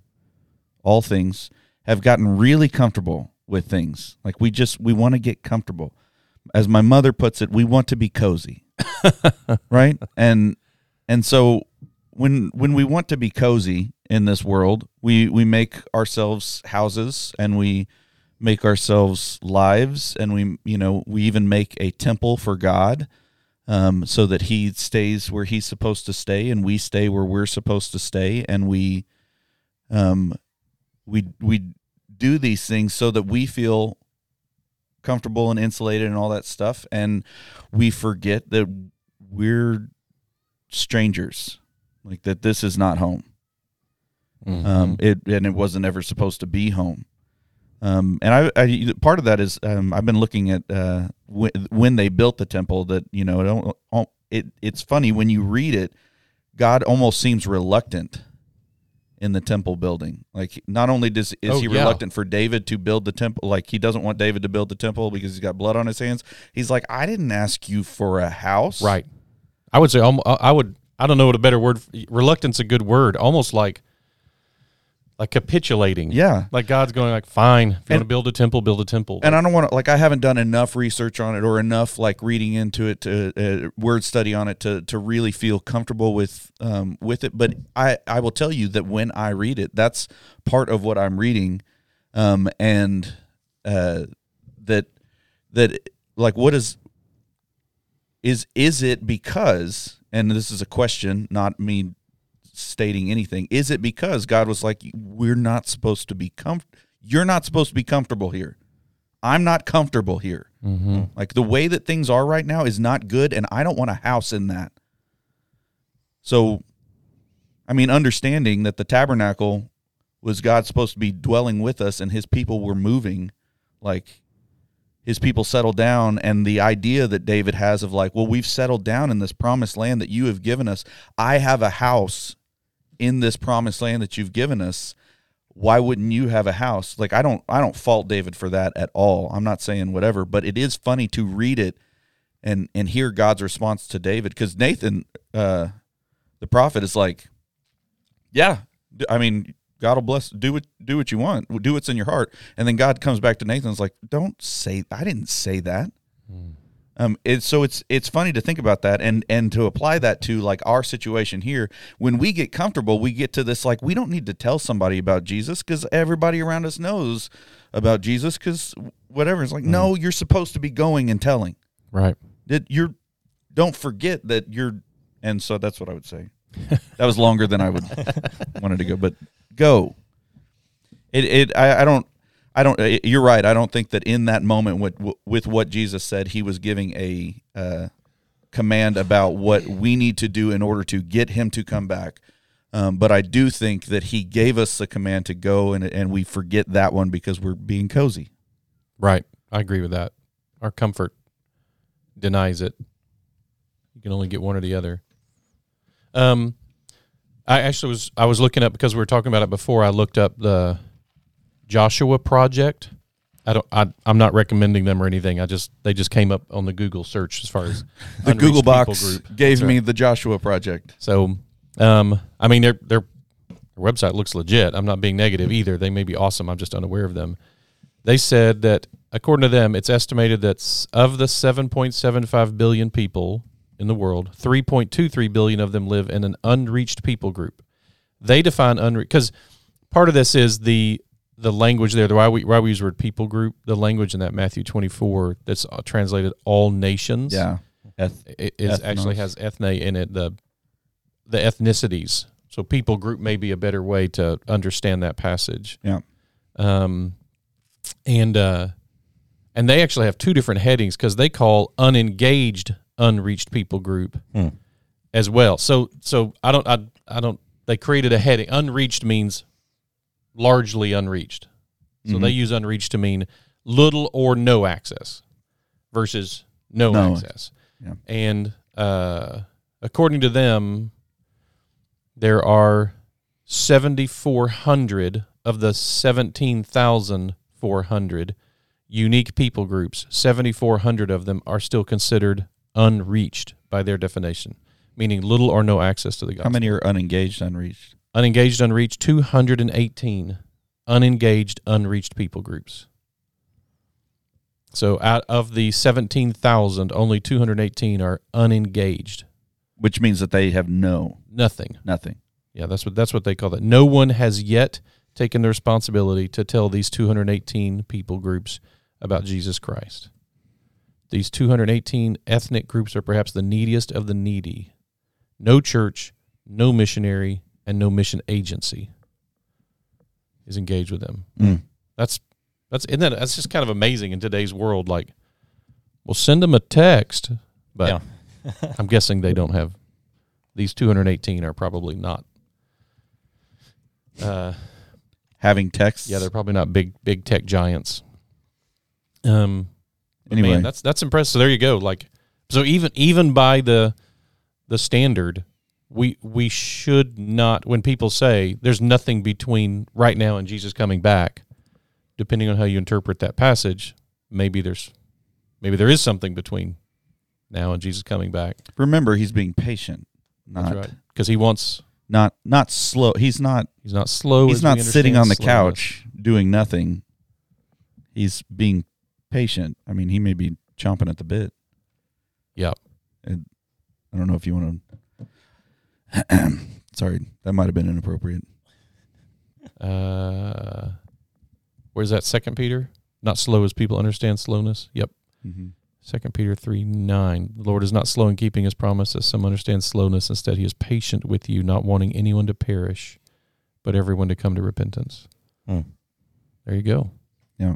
all 0.82 1.02
things 1.02 1.50
have 1.84 2.00
gotten 2.00 2.36
really 2.38 2.68
comfortable 2.68 3.32
with 3.46 3.66
things. 3.66 4.16
Like 4.24 4.40
we 4.40 4.50
just 4.50 4.80
we 4.80 4.92
want 4.92 5.14
to 5.14 5.18
get 5.18 5.42
comfortable. 5.42 5.94
As 6.54 6.68
my 6.68 6.80
mother 6.80 7.12
puts 7.12 7.42
it, 7.42 7.50
we 7.50 7.64
want 7.64 7.88
to 7.88 7.96
be 7.96 8.08
cozy. 8.08 8.64
right? 9.70 9.98
And 10.16 10.56
and 11.08 11.24
so 11.24 11.62
when 12.10 12.50
when 12.54 12.72
we 12.74 12.84
want 12.84 13.08
to 13.08 13.16
be 13.16 13.30
cozy 13.30 13.92
in 14.08 14.24
this 14.24 14.44
world, 14.44 14.88
we 15.02 15.28
we 15.28 15.44
make 15.44 15.82
ourselves 15.94 16.62
houses 16.66 17.34
and 17.38 17.58
we 17.58 17.86
make 18.40 18.64
ourselves 18.64 19.38
lives 19.42 20.16
and 20.16 20.32
we 20.32 20.58
you 20.64 20.78
know, 20.78 21.04
we 21.06 21.22
even 21.22 21.48
make 21.48 21.74
a 21.78 21.90
temple 21.90 22.36
for 22.36 22.56
God. 22.56 23.06
Um, 23.70 24.06
so 24.06 24.24
that 24.24 24.42
he 24.42 24.72
stays 24.72 25.30
where 25.30 25.44
he's 25.44 25.66
supposed 25.66 26.06
to 26.06 26.14
stay 26.14 26.48
and 26.48 26.64
we 26.64 26.78
stay 26.78 27.10
where 27.10 27.26
we're 27.26 27.44
supposed 27.44 27.92
to 27.92 27.98
stay. 27.98 28.46
And 28.48 28.66
we 28.66 29.04
um 29.90 30.34
we 31.04 31.24
we 31.38 31.64
do 32.16 32.38
these 32.38 32.66
things 32.66 32.94
so 32.94 33.10
that 33.10 33.24
we 33.24 33.44
feel 33.44 33.98
comfortable 35.02 35.50
and 35.50 35.60
insulated 35.60 36.06
and 36.06 36.16
all 36.16 36.30
that 36.30 36.46
stuff. 36.46 36.86
And 36.90 37.24
we 37.70 37.90
forget 37.90 38.48
that 38.48 38.68
we're 39.30 39.88
strangers 40.70 41.58
like 42.04 42.22
that 42.22 42.40
this 42.40 42.64
is 42.64 42.78
not 42.78 42.96
home 42.98 43.24
um 44.46 44.96
it 44.98 45.18
and 45.26 45.44
it 45.46 45.54
wasn't 45.54 45.84
ever 45.84 46.00
supposed 46.00 46.40
to 46.40 46.46
be 46.46 46.70
home 46.70 47.04
um 47.82 48.18
and 48.22 48.32
i, 48.34 48.50
I 48.56 48.92
part 49.00 49.18
of 49.18 49.24
that 49.26 49.40
is 49.40 49.58
um 49.62 49.92
i've 49.92 50.06
been 50.06 50.18
looking 50.20 50.50
at 50.50 50.62
uh 50.70 51.08
when, 51.26 51.50
when 51.70 51.96
they 51.96 52.08
built 52.08 52.38
the 52.38 52.46
temple 52.46 52.84
that 52.86 53.04
you 53.12 53.24
know 53.24 53.74
it, 53.92 54.08
it 54.30 54.46
it's 54.62 54.80
funny 54.82 55.12
when 55.12 55.28
you 55.28 55.42
read 55.42 55.74
it 55.74 55.92
god 56.56 56.82
almost 56.82 57.20
seems 57.20 57.46
reluctant 57.46 58.22
in 59.20 59.32
the 59.32 59.40
temple 59.40 59.74
building 59.76 60.24
like 60.32 60.62
not 60.68 60.88
only 60.88 61.10
does 61.10 61.34
is 61.42 61.50
Oh, 61.50 61.60
he 61.60 61.66
yeah. 61.66 61.80
reluctant 61.80 62.12
for 62.12 62.24
david 62.24 62.66
to 62.68 62.78
build 62.78 63.04
the 63.04 63.12
temple 63.12 63.48
like 63.48 63.68
he 63.68 63.78
doesn't 63.78 64.02
want 64.02 64.16
david 64.16 64.42
to 64.44 64.48
build 64.48 64.68
the 64.68 64.76
temple 64.76 65.10
because 65.10 65.32
he's 65.32 65.40
got 65.40 65.58
blood 65.58 65.74
on 65.76 65.86
his 65.86 65.98
hands 65.98 66.22
he's 66.52 66.70
like 66.70 66.84
i 66.88 67.04
didn't 67.06 67.32
ask 67.32 67.68
you 67.68 67.82
for 67.82 68.20
a 68.20 68.30
house 68.30 68.80
Right. 68.80 69.04
I 69.72 69.78
would 69.80 69.90
say 69.90 70.00
I 70.00 70.50
would. 70.52 70.76
I 70.98 71.06
don't 71.06 71.18
know 71.18 71.26
what 71.26 71.34
a 71.34 71.38
better 71.38 71.58
word. 71.58 71.78
Reluctance 72.08 72.58
a 72.58 72.64
good 72.64 72.80
word. 72.80 73.16
Almost 73.18 73.52
like 73.52 73.82
like 75.18 75.30
capitulating. 75.32 76.12
yeah 76.12 76.44
Like 76.52 76.66
God's 76.68 76.92
going 76.92 77.10
like, 77.10 77.26
fine. 77.26 77.70
If 77.72 77.76
you 77.76 77.82
And- 77.88 77.90
want 77.90 78.00
to 78.02 78.04
build 78.06 78.28
a 78.28 78.32
temple, 78.32 78.60
build 78.62 78.80
a 78.80 78.84
temple. 78.84 79.18
and 79.24 79.34
I 79.34 79.40
don't 79.40 79.52
want 79.52 79.68
to 79.68 79.74
like 79.74 79.88
I 79.88 79.96
haven't 79.96 80.20
done 80.20 80.38
enough 80.38 80.76
research 80.76 81.18
on 81.18 81.34
it 81.34 81.42
or 81.44 81.58
enough 81.58 81.98
like 81.98 82.22
reading 82.22 82.54
into 82.54 82.86
it 82.86 83.00
to 83.02 83.32
uh, 83.36 83.70
word 83.76 84.04
study 84.04 84.32
on 84.32 84.46
it 84.48 84.60
to 84.60 84.80
to 84.82 84.96
really 84.98 85.32
feel 85.32 85.58
comfortable 85.58 86.14
with 86.14 86.52
um 86.60 86.96
with 87.00 87.24
it 87.24 87.36
but 87.36 87.54
I 87.74 87.98
I 88.06 88.20
will 88.20 88.30
tell 88.30 88.52
you 88.52 88.68
that 88.68 88.86
when 88.86 89.10
I 89.12 89.30
read 89.30 89.58
it 89.58 89.74
that's 89.74 90.06
part 90.44 90.68
of 90.68 90.84
what 90.84 90.96
I'm 90.96 91.18
reading 91.18 91.62
um 92.14 92.48
and 92.60 93.14
uh 93.64 94.04
that 94.64 94.86
that 95.52 95.88
like 96.16 96.36
what 96.36 96.54
is 96.54 96.76
is 98.22 98.46
is 98.54 98.82
it 98.82 99.06
because 99.06 99.98
and 100.12 100.30
this 100.30 100.50
is 100.50 100.62
a 100.62 100.66
question 100.66 101.26
not 101.30 101.58
me 101.58 101.94
stating 102.58 103.10
anything 103.10 103.46
is 103.50 103.70
it 103.70 103.80
because 103.80 104.26
God 104.26 104.48
was 104.48 104.64
like 104.64 104.82
we're 104.94 105.34
not 105.34 105.66
supposed 105.66 106.08
to 106.08 106.14
be 106.14 106.30
com- 106.30 106.62
you're 107.00 107.24
not 107.24 107.44
supposed 107.44 107.70
to 107.70 107.74
be 107.74 107.84
comfortable 107.84 108.30
here 108.30 108.56
I'm 109.22 109.44
not 109.44 109.66
comfortable 109.66 110.18
here. 110.18 110.50
mm-hmm. 110.64 111.04
Like 111.16 111.34
the 111.34 111.42
way 111.42 111.68
that 111.68 111.84
things 111.84 112.08
are 112.08 112.24
right 112.24 112.46
now 112.46 112.64
is 112.64 112.78
not 112.78 113.08
good, 113.08 113.32
and 113.32 113.46
I 113.50 113.64
don't 113.64 113.78
want 113.78 113.90
a 113.90 113.94
house 113.94 114.32
in 114.32 114.46
that. 114.48 114.72
So, 116.22 116.62
I 117.66 117.72
mean, 117.72 117.90
understanding 117.90 118.62
that 118.62 118.76
the 118.76 118.84
tabernacle 118.84 119.70
was 120.20 120.40
God 120.40 120.66
supposed 120.66 120.92
to 120.94 120.98
be 120.98 121.12
dwelling 121.12 121.60
with 121.60 121.80
us, 121.80 122.00
and 122.00 122.12
His 122.12 122.26
people 122.26 122.60
were 122.60 122.74
moving, 122.74 123.32
like 123.80 124.22
His 125.04 125.18
people 125.18 125.42
settled 125.42 125.76
down, 125.76 126.18
and 126.20 126.46
the 126.46 126.60
idea 126.60 127.08
that 127.08 127.24
David 127.24 127.56
has 127.56 127.82
of 127.82 127.92
like, 127.92 128.14
well, 128.14 128.26
we've 128.26 128.46
settled 128.46 128.84
down 128.84 129.10
in 129.10 129.18
this 129.18 129.32
promised 129.32 129.76
land 129.76 130.00
that 130.00 130.10
you 130.10 130.26
have 130.26 130.42
given 130.42 130.68
us. 130.68 130.84
I 131.16 131.38
have 131.38 131.62
a 131.62 131.70
house 131.70 132.36
in 132.98 133.20
this 133.20 133.36
promised 133.36 133.80
land 133.82 134.02
that 134.02 134.16
you've 134.16 134.32
given 134.32 134.60
us 134.60 134.94
why 135.54 135.80
wouldn't 135.80 136.12
you 136.12 136.28
have 136.28 136.46
a 136.46 136.52
house? 136.52 136.98
Like 136.98 137.12
i 137.12 137.20
don't 137.22 137.42
i 137.48 137.60
don't 137.60 137.76
fault 137.76 138.06
david 138.08 138.36
for 138.36 138.48
that 138.48 138.72
at 138.76 138.90
all. 138.94 139.28
I'm 139.32 139.44
not 139.44 139.60
saying 139.60 139.92
whatever 139.92 140.24
but 140.24 140.44
it 140.44 140.56
is 140.56 140.76
funny 140.76 141.08
to 141.08 141.26
read 141.26 141.58
it 141.58 141.76
and 142.42 142.68
and 142.74 142.88
hear 142.88 143.10
god's 143.10 143.42
response 143.42 143.88
to 143.88 143.98
david 143.98 144.32
because 144.32 144.56
nathan 144.56 145.04
uh 145.34 145.68
the 146.38 146.46
prophet 146.46 146.84
is 146.84 146.94
like 146.94 147.26
yeah 148.30 148.58
i 149.10 149.18
mean 149.18 149.54
god 149.80 149.94
will 149.96 150.02
bless 150.02 150.30
do 150.30 150.52
what 150.52 150.64
do 150.84 150.96
what 150.96 151.10
you 151.10 151.18
want 151.18 151.62
do 151.62 151.72
what's 151.72 151.88
in 151.88 151.96
your 151.96 152.06
heart. 152.06 152.32
And 152.56 152.68
then 152.68 152.76
god 152.76 153.00
comes 153.00 153.18
back 153.18 153.38
to 153.38 153.44
nathan 153.44 153.70
and 153.70 153.80
like 153.80 153.94
don't 154.08 154.40
say 154.40 154.84
i 154.92 155.02
didn't 155.02 155.28
say 155.28 155.58
that 155.60 155.90
um, 156.98 157.16
it's 157.24 157.46
so 157.46 157.62
it's 157.62 157.84
it's 157.88 158.08
funny 158.08 158.32
to 158.32 158.40
think 158.40 158.58
about 158.58 158.82
that 158.82 159.00
and 159.00 159.24
and 159.28 159.52
to 159.52 159.66
apply 159.66 160.00
that 160.00 160.20
to 160.22 160.40
like 160.40 160.60
our 160.66 160.82
situation 160.82 161.42
here. 161.42 161.70
When 161.98 162.18
we 162.18 162.32
get 162.32 162.50
comfortable, 162.50 162.98
we 162.98 163.12
get 163.12 163.32
to 163.34 163.44
this 163.44 163.64
like 163.64 163.80
we 163.80 163.94
don't 163.94 164.10
need 164.10 164.26
to 164.26 164.34
tell 164.34 164.58
somebody 164.58 164.98
about 164.98 165.22
Jesus 165.22 165.62
because 165.62 165.86
everybody 165.92 166.42
around 166.42 166.66
us 166.66 166.78
knows 166.78 167.30
about 167.72 168.00
Jesus 168.00 168.36
because 168.36 168.74
whatever. 169.06 169.44
It's 169.44 169.52
like 169.52 169.64
no, 169.64 169.94
you're 169.94 170.10
supposed 170.10 170.54
to 170.54 170.60
be 170.60 170.70
going 170.70 171.08
and 171.08 171.22
telling. 171.22 171.54
Right. 171.92 172.16
That 172.46 172.68
you're 172.68 172.94
don't 173.54 173.76
forget 173.76 174.26
that 174.26 174.52
you're. 174.52 174.80
And 175.22 175.42
so 175.42 175.58
that's 175.58 175.80
what 175.80 175.88
I 175.88 175.94
would 175.94 176.06
say. 176.06 176.30
that 176.96 177.06
was 177.06 177.18
longer 177.18 177.46
than 177.46 177.60
I 177.60 177.70
would 177.70 177.84
wanted 178.62 178.78
to 178.78 178.84
go, 178.84 178.96
but 178.96 179.14
go. 179.54 179.94
It 181.12 181.24
it 181.24 181.56
I, 181.56 181.82
I 181.82 181.84
don't 181.84 182.06
I 182.54 182.62
don't. 182.62 182.78
uh, 182.80 182.98
You're 183.04 183.22
right. 183.22 183.44
I 183.44 183.54
don't 183.54 183.70
think 183.70 183.90
that 183.90 184.02
in 184.04 184.24
that 184.26 184.42
moment, 184.42 184.78
with 184.78 184.96
with 185.24 185.46
what 185.46 185.68
Jesus 185.68 186.02
said, 186.02 186.28
he 186.28 186.42
was 186.42 186.58
giving 186.58 186.94
a 186.96 187.42
uh, 187.54 187.88
command 188.50 188.96
about 188.96 189.30
what 189.30 189.66
we 189.66 189.96
need 189.96 190.16
to 190.18 190.28
do 190.28 190.50
in 190.50 190.62
order 190.62 190.82
to 190.84 191.02
get 191.02 191.30
him 191.30 191.50
to 191.50 191.64
come 191.64 191.86
back. 191.86 192.20
Um, 192.72 192.96
but 192.96 193.10
I 193.10 193.22
do 193.22 193.48
think 193.48 193.86
that 193.86 194.04
he 194.04 194.24
gave 194.24 194.58
us 194.58 194.76
the 194.76 194.86
command 194.86 195.26
to 195.26 195.34
go, 195.34 195.72
and 195.72 195.84
and 195.84 196.10
we 196.10 196.24
forget 196.24 196.68
that 196.70 196.92
one 196.92 197.10
because 197.10 197.40
we're 197.40 197.54
being 197.54 197.88
cozy. 197.88 198.30
Right. 198.98 199.24
I 199.50 199.60
agree 199.60 199.80
with 199.80 199.92
that. 199.92 200.12
Our 200.60 200.70
comfort 200.70 201.14
denies 202.18 202.60
it. 202.60 202.74
You 203.94 204.02
can 204.02 204.12
only 204.12 204.28
get 204.28 204.42
one 204.42 204.56
or 204.56 204.60
the 204.60 204.74
other. 204.74 205.02
Um, 206.12 206.54
I 207.46 207.60
actually 207.60 207.90
was 207.90 208.10
I 208.16 208.26
was 208.26 208.40
looking 208.40 208.62
up 208.62 208.72
because 208.72 208.94
we 208.94 208.98
were 208.98 209.06
talking 209.06 209.28
about 209.28 209.42
it 209.42 209.50
before. 209.50 209.82
I 209.82 209.88
looked 209.88 210.18
up 210.18 210.36
the 210.36 210.78
Joshua 211.68 212.18
Project. 212.18 212.90
I 213.46 213.52
don't. 213.54 213.66
I, 213.70 213.86
I'm 214.04 214.18
not 214.18 214.34
recommending 214.34 214.84
them 214.84 215.02
or 215.02 215.06
anything. 215.06 215.40
I 215.40 215.46
just 215.46 215.70
they 215.82 215.94
just 215.94 216.10
came 216.10 216.32
up 216.32 216.42
on 216.50 216.64
the 216.66 216.72
Google 216.72 217.04
search 217.04 217.44
as 217.44 217.48
far 217.48 217.64
as 217.64 217.84
The 218.24 218.34
Google 218.34 218.62
box 218.62 219.02
group. 219.02 219.36
gave 219.36 219.60
That's 219.60 219.68
me 219.68 219.78
the 219.78 219.94
Joshua 219.94 220.38
Project. 220.38 220.94
So, 220.98 221.38
um, 221.78 222.20
I 222.40 222.48
mean, 222.48 222.62
their 222.62 222.78
their 222.82 223.04
website 223.78 224.12
looks 224.12 224.34
legit. 224.34 224.74
I'm 224.74 224.84
not 224.84 225.00
being 225.00 225.16
negative 225.16 225.52
either. 225.52 225.78
They 225.78 225.90
may 225.90 226.02
be 226.04 226.16
awesome. 226.16 226.50
I'm 226.50 226.58
just 226.58 226.74
unaware 226.74 227.04
of 227.04 227.14
them. 227.14 227.36
They 228.04 228.16
said 228.16 228.62
that 228.62 228.86
according 229.12 229.42
to 229.42 229.48
them, 229.48 229.74
it's 229.74 229.90
estimated 229.90 230.40
that 230.42 230.86
of 230.92 231.18
the 231.18 231.26
7.75 231.26 232.56
billion 232.56 232.90
people 232.90 233.44
in 233.78 233.86
the 233.86 233.94
world, 233.94 234.30
3.23 234.36 235.32
billion 235.32 235.60
of 235.60 235.72
them 235.72 235.86
live 235.86 236.10
in 236.10 236.24
an 236.24 236.36
unreached 236.42 237.02
people 237.02 237.30
group. 237.30 237.62
They 238.20 238.42
define 238.42 238.78
unreached 238.78 239.08
because 239.08 239.32
part 239.90 240.08
of 240.08 240.14
this 240.14 240.34
is 240.34 240.60
the 240.60 241.00
the 241.40 241.52
language 241.52 241.92
there. 241.92 242.08
The 242.08 242.14
why 242.16 242.28
we 242.28 242.44
why 242.44 242.58
we 242.58 242.70
use 242.70 242.80
the 242.80 242.86
word 242.86 242.98
people 242.98 243.26
group. 243.28 243.54
The 243.64 243.76
language 243.76 244.12
in 244.12 244.20
that 244.20 244.34
Matthew 244.34 244.64
24 244.64 245.36
that's 245.44 245.64
uh, 245.70 245.80
translated 245.84 246.32
all 246.44 246.70
nations 246.70 247.32
Yeah. 247.32 247.58
Eth- 247.96 248.24
it 248.38 248.54
is 248.58 248.80
actually 248.82 249.14
has 249.16 249.34
ethne 249.38 249.64
in 249.64 249.96
it 249.96 250.12
the 250.12 250.32
the 251.26 251.38
ethnicities 251.38 252.26
so 252.48 252.62
people 252.62 252.96
group 252.96 253.18
may 253.20 253.36
be 253.36 253.50
a 253.50 253.56
better 253.56 253.82
way 253.82 254.06
to 254.08 254.38
understand 254.48 255.02
that 255.02 255.16
passage 255.16 255.78
Yeah. 255.82 256.00
um 256.56 257.14
and 258.06 258.36
uh 258.36 258.68
and 259.54 259.68
they 259.68 259.82
actually 259.82 260.06
have 260.06 260.16
two 260.18 260.32
different 260.32 260.60
headings 260.60 260.96
because 260.96 261.16
they 261.16 261.28
call 261.28 261.72
unengaged 261.78 262.74
unreached 262.98 263.50
people 263.50 263.80
group 263.80 264.18
Hmm. 264.34 264.48
as 265.12 265.28
well 265.28 265.58
so 265.58 265.90
so 266.00 266.34
i 266.42 266.52
don't 266.52 266.66
i, 266.68 266.78
I 267.08 267.20
don't 267.20 267.40
they 267.66 267.76
created 267.76 268.12
a 268.12 268.18
heading 268.18 268.48
unreached 268.48 269.04
means 269.04 269.44
largely 270.38 270.92
unreached 270.94 271.48
so 272.06 272.14
Mhm. 272.14 272.20
they 272.22 272.30
use 272.30 272.50
unreached 272.52 272.92
to 272.92 272.98
mean 272.98 273.26
little 273.64 274.08
or 274.14 274.34
no 274.36 274.64
access 274.64 275.20
versus 275.92 276.44
no, 276.70 276.92
No. 276.92 277.12
access. 277.16 277.50
Yeah. 277.84 277.94
And 278.06 278.52
uh, 278.76 279.40
according 279.82 280.20
to 280.22 280.28
them, 280.30 280.92
there 282.16 282.42
are 282.42 282.94
7,400 283.44 285.24
of 285.44 285.60
the 285.60 285.74
17,400 285.74 288.34
unique 288.86 289.34
people 289.34 289.64
groups. 289.66 290.06
7,400 290.08 291.10
of 291.10 291.24
them 291.24 291.42
are 291.46 291.58
still 291.60 291.84
considered 291.84 292.46
unreached 292.74 293.54
by 293.70 293.82
their 293.82 293.98
definition, 293.98 294.54
meaning 294.96 295.20
little 295.20 295.50
or 295.50 295.62
no 295.62 295.80
access 295.82 296.16
to 296.16 296.24
the 296.26 296.32
gospel. 296.34 296.44
How 296.44 296.50
many 296.52 296.68
are 296.68 296.80
unengaged, 296.86 297.42
unreached? 297.42 297.94
Unengaged, 298.14 298.60
unreached, 298.60 299.00
218 299.00 300.38
unengaged, 300.88 301.60
unreached 301.66 302.16
people 302.16 302.42
groups. 302.42 302.86
So 304.72 304.98
out 305.00 305.24
of 305.28 305.54
the 305.54 305.70
17,000, 305.70 306.92
only 306.92 307.20
218 307.20 308.02
are 308.02 308.20
unengaged. 308.34 309.24
Which 309.76 310.00
means 310.00 310.18
that 310.18 310.32
they 310.32 310.50
have 310.50 310.68
no 310.68 311.18
Nothing. 311.30 311.78
nothing. 311.84 312.16
Yeah, 312.52 312.66
that's 312.66 312.84
what 312.84 312.96
that's 312.96 313.14
what 313.14 313.22
they 313.22 313.36
call 313.36 313.50
that. 313.50 313.62
No 313.62 313.84
one 313.84 314.08
has 314.08 314.42
yet 314.42 314.80
taken 315.14 315.42
the 315.42 315.48
responsibility 315.48 316.26
to 316.28 316.42
tell 316.42 316.68
these 316.68 316.90
218 316.90 317.84
people 317.84 318.18
groups 318.18 318.58
about 319.00 319.24
Jesus 319.24 319.60
Christ. 319.60 320.10
These 321.10 321.30
218 321.30 322.18
ethnic 322.26 322.66
groups 322.66 322.96
are 322.96 323.02
perhaps 323.02 323.30
the 323.30 323.42
neediest 323.42 323.92
of 323.92 324.08
the 324.08 324.14
needy. 324.14 324.72
No 325.38 325.60
church, 325.60 326.12
no 326.44 326.72
missionary, 326.72 327.42
and 327.68 327.78
no 327.78 327.90
mission 327.90 328.22
agency 328.28 328.90
is 330.46 330.56
engaged 330.56 330.90
with 330.90 331.02
them. 331.02 331.26
Mm. 331.38 331.60
That's 331.98 332.18
that's 332.70 332.86
isn't 332.86 333.00
that 333.00 333.10
that's 333.18 333.34
just 333.36 333.50
kind 333.50 333.62
of 333.62 333.68
amazing 333.68 334.12
in 334.12 334.20
today's 334.20 334.54
world. 334.54 334.88
Like, 334.88 335.10
we'll 336.04 336.14
send 336.14 336.42
them 336.42 336.54
a 336.54 336.60
text, 336.60 337.30
but 337.76 337.88
Yeah. 338.44 338.52
I'm 338.78 338.86
guessing 338.86 339.20
they 339.20 339.34
don't 339.34 339.52
have. 339.54 339.74
These 340.54 340.72
218 340.74 341.44
are 341.44 341.52
probably 341.52 341.94
not. 341.94 342.24
Uh, 344.20 344.54
Having 345.40 345.70
texts. 345.70 346.08
yeah, 346.10 346.18
they're 346.18 346.30
probably 346.30 346.54
not 346.54 346.72
big 346.72 346.94
big 347.04 347.24
tech 347.24 347.44
giants. 347.44 348.02
Um, 349.24 349.68
Anyway. 350.30 350.50
man, 350.50 350.62
that's 350.62 350.80
that's 350.82 351.02
impressive. 351.02 351.32
So 351.32 351.38
there 351.38 351.48
you 351.48 351.58
go. 351.58 351.76
Like, 351.78 352.06
so 352.50 352.64
even 352.64 352.90
even 352.94 353.32
by 353.34 353.60
the 353.60 353.94
the 354.68 354.78
standard, 354.78 355.44
we 355.90 356.18
we 356.22 356.48
should 356.48 357.18
not. 357.18 357.66
When 357.66 357.82
people 357.82 358.10
say 358.10 358.56
there's 358.60 358.80
nothing 358.80 359.22
between 359.22 359.86
right 359.94 360.16
now 360.16 360.36
and 360.36 360.46
Jesus 360.46 360.72
coming 360.72 361.00
back, 361.00 361.42
depending 362.16 362.48
on 362.48 362.56
how 362.56 362.64
you 362.64 362.78
interpret 362.78 363.18
that 363.20 363.36
passage, 363.36 363.94
maybe 364.30 364.60
there's 364.60 364.92
maybe 365.60 365.76
there 365.76 365.88
is 365.88 366.00
something 366.00 366.34
between 366.34 366.76
now 367.50 367.72
and 367.72 367.80
Jesus 367.80 368.02
coming 368.02 368.30
back. 368.30 368.56
Remember, 368.76 369.16
he's 369.16 369.32
being 369.32 369.54
patient, 369.54 370.06
not 370.46 370.74
right. 370.74 370.90
Because 371.08 371.28
he 371.28 371.36
wants 371.36 371.82
not 372.08 372.34
not 372.44 372.70
slow. 372.70 373.12
He's 373.16 373.40
not 373.40 373.68
he's 373.82 373.94
not 373.94 374.08
slow. 374.08 374.48
he's 374.48 374.62
not 374.62 374.80
sitting 374.80 375.16
on 375.16 375.28
the 375.28 375.34
slowness. 375.34 375.52
couch 375.52 376.04
doing 376.20 376.50
nothing. 376.50 377.02
He's 378.14 378.42
being 378.42 378.84
patient. 379.30 379.76
I 379.86 379.92
mean, 379.92 380.08
he 380.08 380.18
may 380.18 380.34
be 380.34 380.56
chomping 380.78 381.08
at 381.08 381.18
the 381.18 381.24
bit. 381.24 381.52
Yeah. 382.54 382.72
And 383.24 383.46
I 384.12 384.16
don't 384.16 384.26
know 384.26 384.34
if 384.34 384.46
you 384.46 384.54
want 384.54 384.82
to. 384.87 384.87
Sorry, 386.94 387.20
that 387.44 387.52
might 387.52 387.66
have 387.66 387.74
been 387.74 387.88
inappropriate. 387.88 388.44
Uh, 389.80 390.88
where's 391.92 392.10
that? 392.10 392.24
Second 392.24 392.56
Peter. 392.56 392.90
Not 393.22 393.38
slow 393.38 393.64
as 393.64 393.72
people 393.72 393.98
understand 393.98 394.38
slowness. 394.38 394.88
Yep. 394.94 395.10
Mm-hmm. 395.46 395.66
Second 396.00 396.34
Peter 396.34 396.54
three 396.54 396.84
nine. 396.84 397.50
The 397.56 397.68
Lord 397.68 397.82
is 397.82 397.92
not 397.92 398.08
slow 398.08 398.28
in 398.28 398.36
keeping 398.36 398.64
His 398.64 398.74
promise, 398.74 399.14
as 399.14 399.26
some 399.26 399.44
understand 399.44 399.84
slowness. 399.84 400.30
Instead, 400.30 400.56
He 400.56 400.64
is 400.64 400.72
patient 400.72 401.24
with 401.24 401.48
you, 401.48 401.62
not 401.62 401.84
wanting 401.84 402.14
anyone 402.14 402.46
to 402.46 402.54
perish, 402.54 403.18
but 403.82 403.94
everyone 403.94 404.28
to 404.28 404.36
come 404.36 404.54
to 404.54 404.62
repentance. 404.62 405.28
Hmm. 405.66 405.80
There 406.64 406.74
you 406.74 406.82
go. 406.82 407.10
Yeah. 407.58 407.74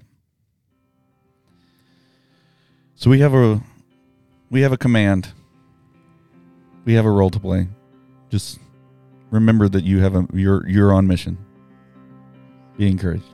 So 2.95 3.11
we 3.11 3.21
have 3.21 3.35
a 3.35 3.61
we 4.51 4.63
have 4.63 4.73
a 4.73 4.79
command. 4.79 5.33
We 6.85 6.95
have 6.95 7.05
a 7.05 7.11
role 7.11 7.31
to 7.31 7.41
play. 7.41 7.69
Just 8.33 8.61
remember 9.31 9.69
that 9.69 9.85
you 9.85 10.01
have 10.01 10.17
a 10.17 10.27
you're 10.33 10.67
you're 10.67 10.95
on 10.95 11.07
mission. 11.07 11.37
Be 12.79 12.89
encouraged. 12.89 13.32